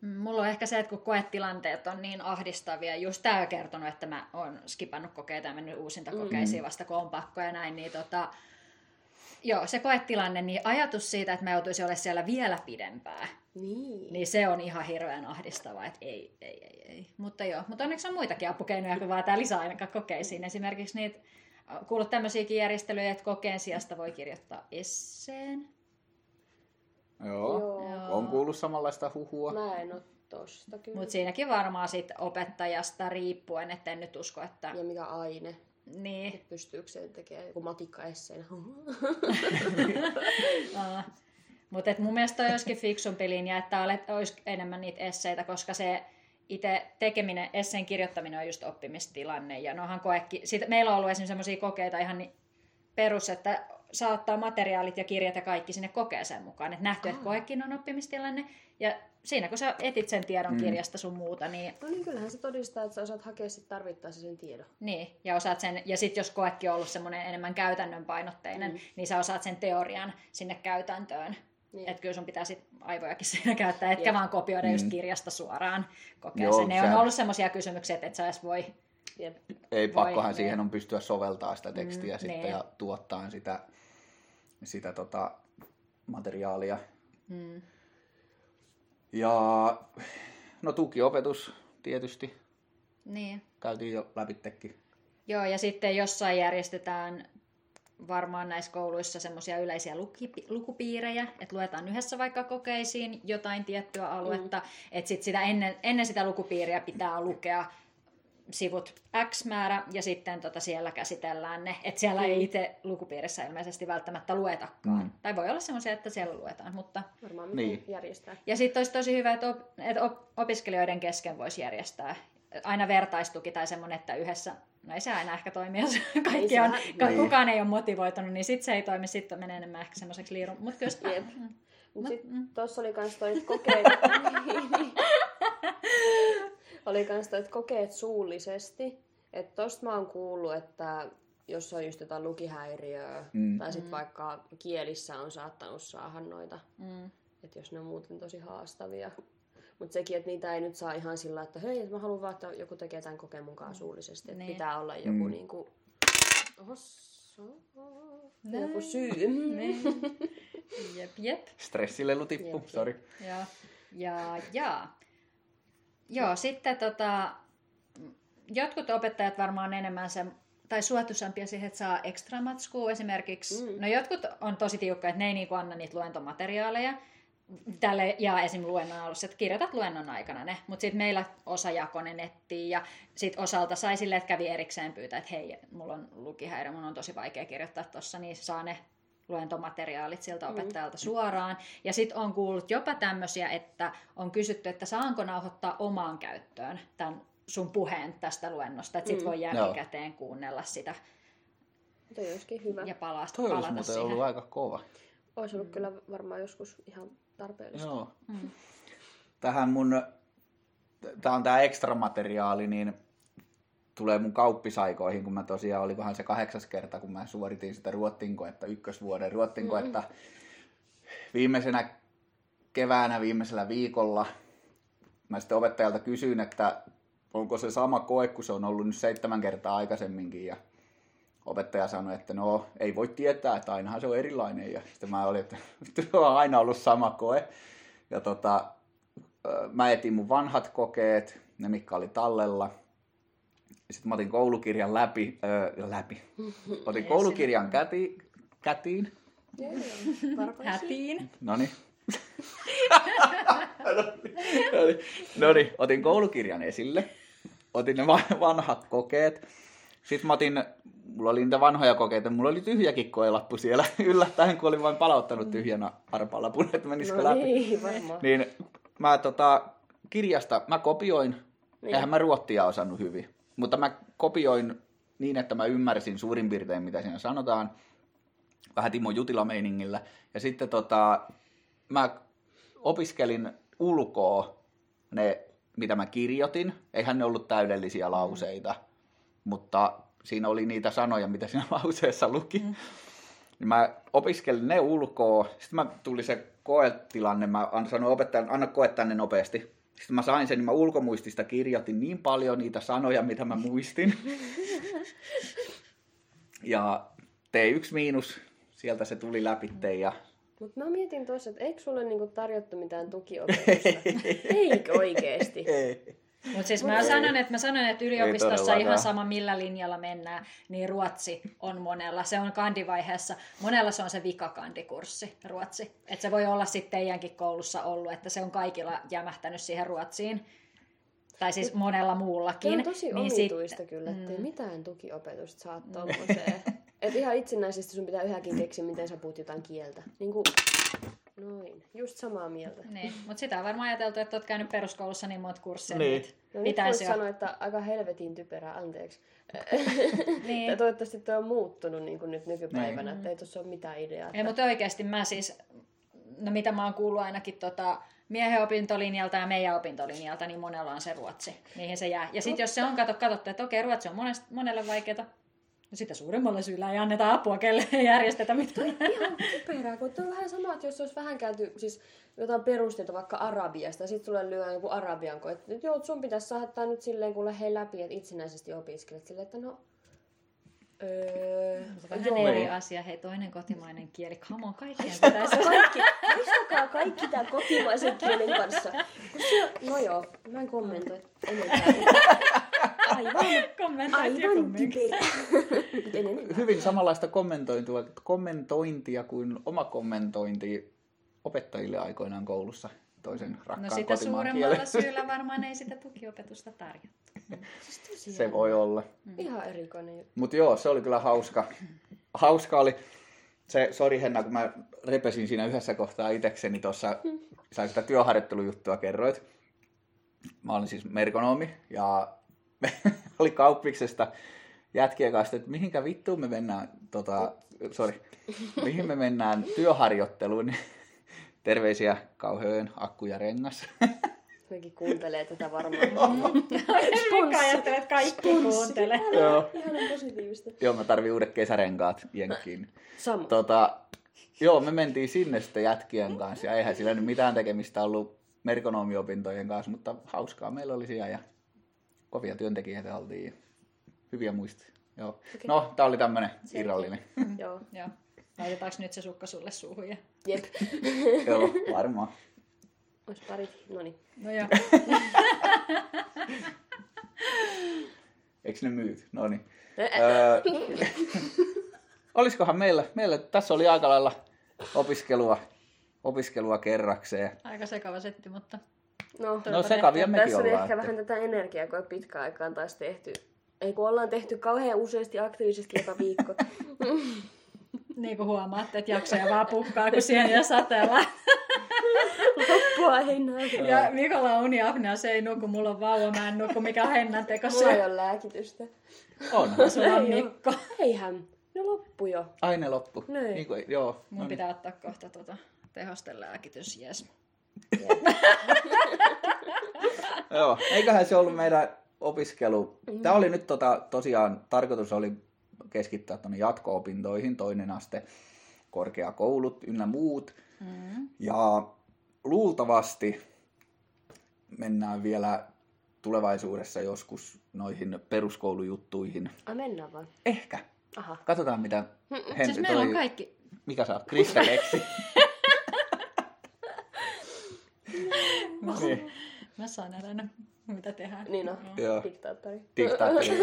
[0.00, 3.88] Mm, Mulla on ehkä se, että kun koetilanteet on niin ahdistavia, just tämä on kertonut,
[3.88, 7.76] että mä oon skipannut kokeita ja mennyt uusinta kokeisiin vasta kun on pakko ja näin,
[7.76, 8.28] niin tota,
[9.44, 13.28] joo, se koetilanne, niin ajatus siitä, että mä joutuisin olemaan siellä vielä pidempään,
[13.60, 14.12] Niin.
[14.12, 17.06] niin se on ihan hirveän ahdistavaa, että ei, ei, ei, ei.
[17.16, 20.44] Mutta joo, mutta onneksi on muitakin apukeinoja kuin vaan tämä lisäaika kokeisiin.
[20.44, 21.18] Esimerkiksi niitä,
[21.88, 25.68] kuullut tämmöisiäkin järjestelyjä, että kokeen sijasta voi kirjoittaa esseen.
[27.26, 27.58] joo,
[27.90, 28.16] Joo.
[28.16, 29.52] on kuullut samanlaista huhua.
[29.52, 30.98] Mä en oo tosta kyllä.
[30.98, 35.56] Mutta siinäkin varmaan sit opettajasta riippuen, että en nyt usko, että Ja mikä aine.
[35.86, 38.44] niin, Pystyykö se tekemään joku matikka esseenä?
[41.70, 46.02] Mutta mun mielestä toi olisikin fiksumpi linja, että olet, olisi enemmän niitä esseitä, koska se
[46.48, 49.58] itse tekeminen, esseen kirjoittaminen on just oppimistilanne.
[49.60, 52.32] Ja nohan koekki, sit meillä on ollut esimerkiksi sellaisia kokeita ihan niin
[52.94, 56.72] perus, että saattaa materiaalit ja kirjat ja kaikki sinne kokeeseen mukaan.
[56.72, 57.24] Että nähty, että Aa.
[57.24, 58.44] koekin on oppimistilanne.
[58.80, 58.94] Ja
[59.24, 60.58] siinä kun sä etit sen tiedon Mm.
[60.60, 64.20] kirjasta sun muuta, niin no niin, kyllähän se todistaa, että sä osaat hakea sit tarvittaessa
[64.20, 64.66] sen tiedon.
[64.80, 68.78] Niin, ja osaat sen, ja sitten jos koekin on ollut semmoinen enemmän käytännön painotteinen, mm.
[68.96, 71.36] niin sä osaat sen teorian sinne käytäntöön.
[71.72, 71.88] Niin.
[71.88, 74.14] Että kyllä sun pitää sit aivojakin siinä käyttää, etkä Jep.
[74.14, 74.90] vaan kopioida just Mm.
[74.90, 75.86] kirjasta suoraan
[76.20, 76.52] kokeeseen.
[76.60, 78.64] Joo, ne on sehän- ollut semmoisia kysymyksiä, että et sä edes voi.
[79.18, 79.36] Jep.
[79.72, 80.36] Ei Voi, pakkohan niin.
[80.36, 82.50] siihen on pystyä soveltaa sitä tekstiä Mm, sitten niin.
[82.50, 83.60] ja tuottaa sitä,
[84.64, 85.30] sitä tota,
[86.06, 86.78] materiaalia.
[87.28, 87.62] Mm.
[89.12, 89.32] Ja
[90.62, 91.52] no tukiopetus
[91.82, 92.34] tietysti
[93.04, 93.42] Niin.
[93.60, 94.78] käytiin jo läpittekin.
[95.26, 97.28] Joo, ja sitten jossain järjestetään
[98.08, 104.56] varmaan näissä kouluissa semmoisia yleisiä luki- lukupiirejä, että luetaan yhdessä vaikka kokeisiin jotain tiettyä aluetta,
[104.56, 104.64] mm.
[104.92, 107.64] että sit sitä ennen, ennen sitä lukupiiriä pitää lukea
[108.50, 108.94] sivut
[109.30, 111.76] X määrä ja sitten tota siellä käsitellään ne.
[111.84, 115.02] Että siellä ei itse lukupiirissä ilmeisesti välttämättä luetakaan.
[115.02, 115.10] Mm.
[115.22, 117.02] Tai voi olla semmoisia, että siellä luetaan, mutta...
[117.22, 117.68] Varmaan Niin.
[117.68, 117.84] niin.
[117.88, 118.36] järjestää.
[118.46, 122.14] Ja sitten olisi tosi hyvä, että, op, että op, opiskelijoiden kesken voisi järjestää
[122.64, 124.52] aina vertaistuki tai semmoinen, että yhdessä,
[124.88, 127.18] no ei se aina ehkä toimi, jos kaikki on, ka- Niin.
[127.22, 130.56] kukaan ei ole motivoitunut, niin sitten se ei toimi, sitten menee enemmän ehkä semmoiseksi liirun.
[130.58, 131.42] Mutta kyllä sitä, mm.
[131.42, 131.52] Mut
[131.94, 132.48] Mut, sit mm.
[132.54, 133.86] tossa oli kans toi kokeet...
[134.46, 134.92] Niin.
[136.86, 138.98] oli kans toi, että kokeet suullisesti.
[139.32, 141.10] Että tosta mä oon kuullut, että
[141.48, 143.58] jos on just jotain lukihäiriöä, Mm.
[143.58, 147.10] tai sit vaikka kielissä on saattanut saada noita, Mm.
[147.44, 149.10] että jos ne on muuten tosi haastavia.
[149.78, 152.46] Mutta sekin, että niitä ei nyt saa ihan sillä, että hei, mä haluan vaan, että
[152.52, 154.30] joku tekee tämän kokeen mukaan suullisesti.
[154.30, 154.52] Että Niin.
[154.52, 155.30] pitää olla joku Mm.
[155.30, 155.68] niinku...
[156.60, 157.42] Ohossa,
[158.44, 158.62] Näin.
[158.62, 159.10] joku syy.
[159.56, 159.82] Niin.
[160.96, 161.46] Jep, jep.
[161.56, 163.04] Stressilelu tippu, sori.
[163.26, 163.46] Ja,
[163.96, 164.86] ja, ja.
[166.08, 167.32] Joo, sitten tota,
[168.54, 170.26] jotkut opettajat varmaan enemmän se,
[170.68, 173.62] tai suotuisampia siihen, että saa ekstra matskua esimerkiksi.
[173.64, 173.72] Mm.
[173.72, 173.80] Mm.
[173.80, 176.94] No jotkut on tosi tiukkoja, että ne ei niinku anna niitä luentomateriaaleja.
[177.80, 178.62] Tälle ja esim.
[178.66, 182.82] luennon alussa, että kirjoitat luennon aikana ne, mutta sitten meillä osa jakoi ne nettiin ja
[183.14, 186.94] sitten osalta sai silleen, että kävi erikseen pyytää, että hei, mulla on lukihäiriö, mun on
[186.94, 188.78] tosi vaikea kirjoittaa tuossa, niin saa ne
[189.28, 191.56] luentomateriaalit siltä opettajalta suoraan.
[191.84, 197.22] Ja sitten on kuullut jopa tämmöisiä, että on kysytty, että saanko nauhoittaa omaan käyttöön tämän
[197.46, 199.24] sun puheen tästä luennosta, että sit Mm.
[199.26, 200.94] voi jälkikäteen kuunnella sitä
[202.14, 202.82] Toi olisikin hyvä.
[202.82, 204.02] ja palata, Toi olisi palata muuten siihen.
[204.02, 204.80] ollut aika kova.
[205.36, 207.86] Olisi ollut kyllä varmaan joskus ihan tarpeellista.
[207.86, 208.12] Joo.
[208.28, 208.50] Mm.
[209.40, 210.02] Tähän mun
[211.20, 212.94] tämä on tämä ekstra materiaali, niin
[213.94, 218.66] tulee mun kauppisaikoihin, kun mä tosiaan, olikohan se kahdeksas kerta, kun mä suoritin sitä ruottinkoetta,
[218.66, 219.98] ykkösvuoden ruottinkoetta.
[219.98, 220.14] Mm.
[221.34, 221.90] Viimeisenä
[222.72, 224.26] keväänä, viimeisellä viikolla,
[225.28, 226.82] mä sitten opettajalta kysyin, että
[227.34, 230.46] onko se sama koe, kun se on ollut nyt seitsemän kertaa aikaisemminkin.
[230.46, 230.56] Ja
[231.48, 234.72] opettaja sanoi, että no ei voi tietää, että ainahan se on erilainen.
[234.72, 235.56] Ja sitten mä olin, että
[236.02, 237.48] se on aina ollut sama koe.
[238.10, 238.64] Ja tota,
[239.72, 242.70] mä etin mun vanhat kokeet, ne mitkä oli tallella.
[243.90, 246.22] Sitten mä otin koulukirjan läpi, öö, läpi.
[246.86, 248.18] Otin koulukirjan käti,
[248.62, 249.12] kätiin.
[250.64, 251.30] Hätiin.
[251.40, 251.70] No niin.
[255.38, 257.08] no niin, otin koulukirjan esille.
[257.74, 258.06] Otin ne
[258.40, 259.48] vanhat kokeet.
[260.02, 260.64] Sitten mä otin,
[261.16, 265.50] mulla oli niitä vanhoja kokeita, mulla oli tyhjäkin koelappu siellä yllättäen, kun olin vain palauttanut
[265.50, 267.42] tyhjänä arpalapun, että menisikö No läpi.
[267.42, 268.18] niin, varmaan.
[268.22, 268.46] Niin
[268.98, 269.62] mä tota,
[270.10, 271.34] kirjasta, mä kopioin,
[271.82, 271.94] Niin.
[271.94, 274.82] eihän mä ruottia osannut hyvin, mutta mä kopioin
[275.18, 277.70] niin, että mä ymmärsin suurin piirtein, mitä siinä sanotaan,
[278.76, 280.00] vähän Timo Jutila meiningillä.
[280.34, 281.20] Ja sitten tota,
[281.88, 282.10] mä
[282.76, 284.58] opiskelin ulkoa
[285.10, 285.40] ne,
[285.76, 286.72] mitä mä kirjoitin.
[286.94, 288.74] Eihän ne ollut täydellisiä lauseita,
[289.44, 289.92] mutta
[290.28, 292.58] siinä oli niitä sanoja, mitä siinä lauseessa luki.
[292.58, 292.74] Mm.
[293.58, 295.44] Niin mä opiskelin ne ulkoa.
[295.44, 297.46] Sitten mä tuli se koetilanne.
[297.46, 299.58] Mä an- sanoin opettajalle, anna koe tänne nopeasti.
[299.96, 304.14] Sitten mä sain sen, niin mä ulkomuistista kirjoitin niin paljon niitä sanoja, mitä mä muistin.
[306.62, 307.06] ja
[307.56, 309.70] T1 miinus, sieltä se tuli läpi
[310.00, 310.12] ja
[310.60, 313.88] Mutta mä mietin tuossa, että eikö sulle niinku tarjottu mitään tukiopetusta?
[314.54, 315.64] Eikö oikeesti?
[315.66, 316.16] ei.
[316.46, 320.88] Mutta siis mä sanon, että, mä sanon, että yliopistossa ihan sama millä linjalla mennään, niin
[320.88, 322.24] ruotsi on monella.
[322.24, 323.34] Se on kandivaiheessa.
[323.60, 325.92] Monella se on se vikakandikurssi, ruotsi.
[326.06, 330.46] Että se voi olla sitten teidänkin koulussa ollut, että se on kaikilla jämähtänyt siihen ruotsiin.
[331.38, 332.72] Tai siis monella Se muullakin.
[332.72, 334.42] on tosi niin omituista sit- kyllä, ettei mm.
[334.42, 336.62] mitään tukiopetusta saa tommoseen.
[337.02, 340.02] Et ihan itsenäisesti sun pitää yhäkin keksiä, miten sä puhut jotain kieltä.
[340.18, 340.44] Niin kuin,
[341.40, 342.82] noin, just samaa mieltä.
[342.88, 345.98] Niin, mutta sitä on varmaan ajateltu, että oot käynyt peruskoulussa niin monta kursseja.
[345.98, 346.22] Niin.
[346.22, 346.34] Niin.
[346.54, 347.10] No nyt voisi jo.
[347.10, 349.20] sanoa, että aika helvetin typerää, anteeksi.
[350.46, 350.70] Niin.
[350.70, 354.30] Ja toivottavasti tuo on muuttunut niin kuin nyt nykypäivänä, että ei tuossa ole mitään ideaa.
[354.30, 354.50] Ei, Että...
[354.50, 355.58] mutta oikeasti mä siis,
[356.38, 361.00] no mitä mä oon kuullut ainakin tota, miehen opintolinjalta ja meidän opintolinjalta, niin monella on
[361.00, 361.56] se ruotsi.
[361.76, 362.28] Niihin se jää.
[362.32, 365.26] Ja sitten jos se on kato, katsottu, että okei, ruotsi on monesta, monelle vaikeaa,
[365.90, 368.88] no sitä suuremmalla syyllä ei anneta apua, kelle ei järjestetä mitään.
[368.88, 372.00] Ihan typerää, kun on vähän sama, että jos olisi vähän käyty siis
[372.36, 376.20] jotain perusteita vaikka arabiasta, ja sitten sulle lyö joku arabian koe, että nyt joo, sun
[376.20, 379.80] pitäisi saada tää nyt silleen kuule hei läpi, että itsenäisesti opiskelet silleen, että no...
[381.02, 382.48] Öö, Vähän joo.
[382.48, 383.02] eri asia.
[383.02, 384.36] Hei, toinen kotimainen kieli.
[384.36, 385.98] Come on, kaikkien pitäisi Kaikki,
[386.36, 388.90] muistakaa kaikki tämän kotimaisen kielen kanssa.
[389.32, 392.62] Kun se, no joo, mä en kommentoi enempää.
[393.26, 394.74] Aivan, aivan.
[396.56, 397.94] Hyvin samanlaista kommentointia,
[398.24, 400.94] kommentointia kuin oma kommentointi
[401.44, 402.88] opettajille aikoinaan koulussa
[403.22, 404.86] toisen rakkaan No sitä suuremmalla kielen.
[404.86, 407.08] syyllä varmaan ei sitä tukiopetusta tarjota.
[407.80, 409.02] Siis tosi Se voi olla.
[409.38, 410.32] Ihan erikoinen juttu.
[410.34, 411.68] Mutta joo, se oli kyllä hauska.
[412.34, 412.96] Hauska oli
[413.66, 414.72] se, sori Henna, kun mä
[415.06, 417.16] repesin siinä yhdessä kohtaa itekseni tuossa,
[417.72, 419.42] sä sitä työharjoittelujuttua kerroit.
[420.62, 422.37] Mä olin siis merkonomi ja
[422.80, 422.92] me
[423.38, 424.32] oli kauppiksesta
[424.94, 427.52] jätkien kanssa, että mihinkä vittuun me mennään, tota,
[427.90, 428.20] sorry,
[428.84, 430.66] mihin me mennään työharjoitteluun.
[430.66, 430.78] niin
[431.62, 433.86] Terveisiä kauhean akku ja rengas.
[434.70, 436.52] Mekin kuuntelee tätä varmaan.
[437.32, 439.20] Mika ajattelee, että kaikki kuuntelee.
[439.32, 439.70] joo.
[439.74, 440.70] Ihan positiivista.
[440.80, 442.88] joo, mä tarvin uudet kesärenkaat jenkkiin.
[443.16, 443.44] Sama.
[443.44, 443.96] Tota,
[444.60, 449.68] joo, me mentiin sinne sitten jätkien kanssa ja eihän sillä nyt mitään tekemistä ollut merkonomiopintojen
[449.68, 451.38] kanssa, mutta hauskaa meillä oli siellä ja
[452.30, 453.52] kovia työntekijöitä oltiin ja
[454.32, 454.90] hyviä muistoja.
[455.16, 455.28] Joo.
[455.28, 455.60] Okay.
[455.66, 457.18] No, tää oli tämmönen irrallinen.
[457.58, 457.80] Joo.
[457.92, 458.08] Joo.
[458.58, 460.08] Laitetaanko nyt se sukka sulle suuhun?
[460.08, 460.16] Ja...
[460.46, 460.64] Jep.
[461.46, 462.28] Joo, varmaan.
[463.26, 463.70] Ois parit.
[463.88, 464.18] Noniin.
[464.36, 464.66] No joo.
[468.64, 469.28] Eikö ne myyt?
[469.32, 469.64] No niin.
[469.98, 470.62] Öö,
[472.34, 474.32] olisikohan meillä, meillä, tässä oli aika lailla
[474.94, 475.60] opiskelua,
[476.24, 477.60] opiskelua kerrakseen.
[477.64, 478.78] Aika sekava setti, mutta
[479.38, 480.82] No, No sekavia mekin tässä oli ollaan.
[480.84, 483.32] ehkä että- vähän tätä energiaa, kun pitkään aikaan taas tehty.
[483.80, 486.54] Ei kun ollaan tehty kauhean useasti aktiivisesti joka viikko.
[488.16, 491.18] niin kuin huomaatte, että jaksoja vaan pukkaa, kun siihen ja sateella.
[492.68, 493.66] Loppua ei näy.
[493.68, 497.10] Ja Mikolla on uniapnea, se ei nuku, mulla on vauva, mä en nuku, mikä on
[497.12, 498.04] hennan teko Mulla ei se.
[498.06, 498.84] ole lääkitystä.
[499.52, 499.70] On.
[499.90, 500.28] Sulla on.
[500.28, 500.74] Mikko.
[500.98, 501.44] Eihän.
[501.74, 502.44] No loppu jo.
[502.62, 503.24] Aine loppu.
[503.28, 503.54] Niin.
[503.54, 504.24] Niin kuin, joo.
[504.30, 504.48] Mun no niin.
[504.48, 505.56] pitää ottaa kohta tota
[505.92, 507.26] tehostelääkitys, jes.
[510.50, 511.88] Joo, eiköhän se ollut meidän
[512.20, 512.98] opiskelu.
[513.22, 515.32] Tämä oli nyt tota, tosiaan, tarkoitus oli
[515.90, 518.22] keskittää tuonne jatko-opintoihin, toinen aste,
[518.90, 520.54] korkeakoulut ynnä muut.
[520.80, 521.28] Mm.
[521.38, 521.88] Ja
[522.44, 523.42] luultavasti
[524.78, 525.64] mennään vielä
[526.22, 529.50] tulevaisuudessa joskus noihin peruskoulujuttuihin.
[529.66, 530.28] Ai mennään vaan.
[530.46, 530.78] Ehkä.
[531.16, 531.36] Aha.
[531.44, 533.58] Katsotaan mitä Henri Siis meillä on toi- kaikki...
[533.86, 534.22] Mikä sä oot?
[534.28, 534.60] Krista
[538.86, 539.06] Leksi.
[539.06, 539.32] niin,
[539.76, 540.44] Mä saan aina,
[540.86, 541.46] mitä tehdään.
[541.48, 541.78] Niin on.
[541.96, 542.22] Joo.
[542.22, 542.80] Diktaattori.
[542.96, 543.48] diktaattori.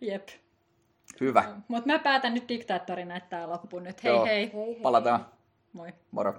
[0.00, 0.28] Jep.
[1.20, 1.44] Hyvä.
[1.68, 4.04] Mutta mä päätän nyt diktaattorina, että tää loppuu nyt.
[4.04, 4.24] Hei Joo.
[4.24, 4.52] hei.
[4.52, 4.80] Hei hei.
[4.82, 5.26] Palataan.
[5.72, 5.92] Moi.
[6.10, 6.34] Moro.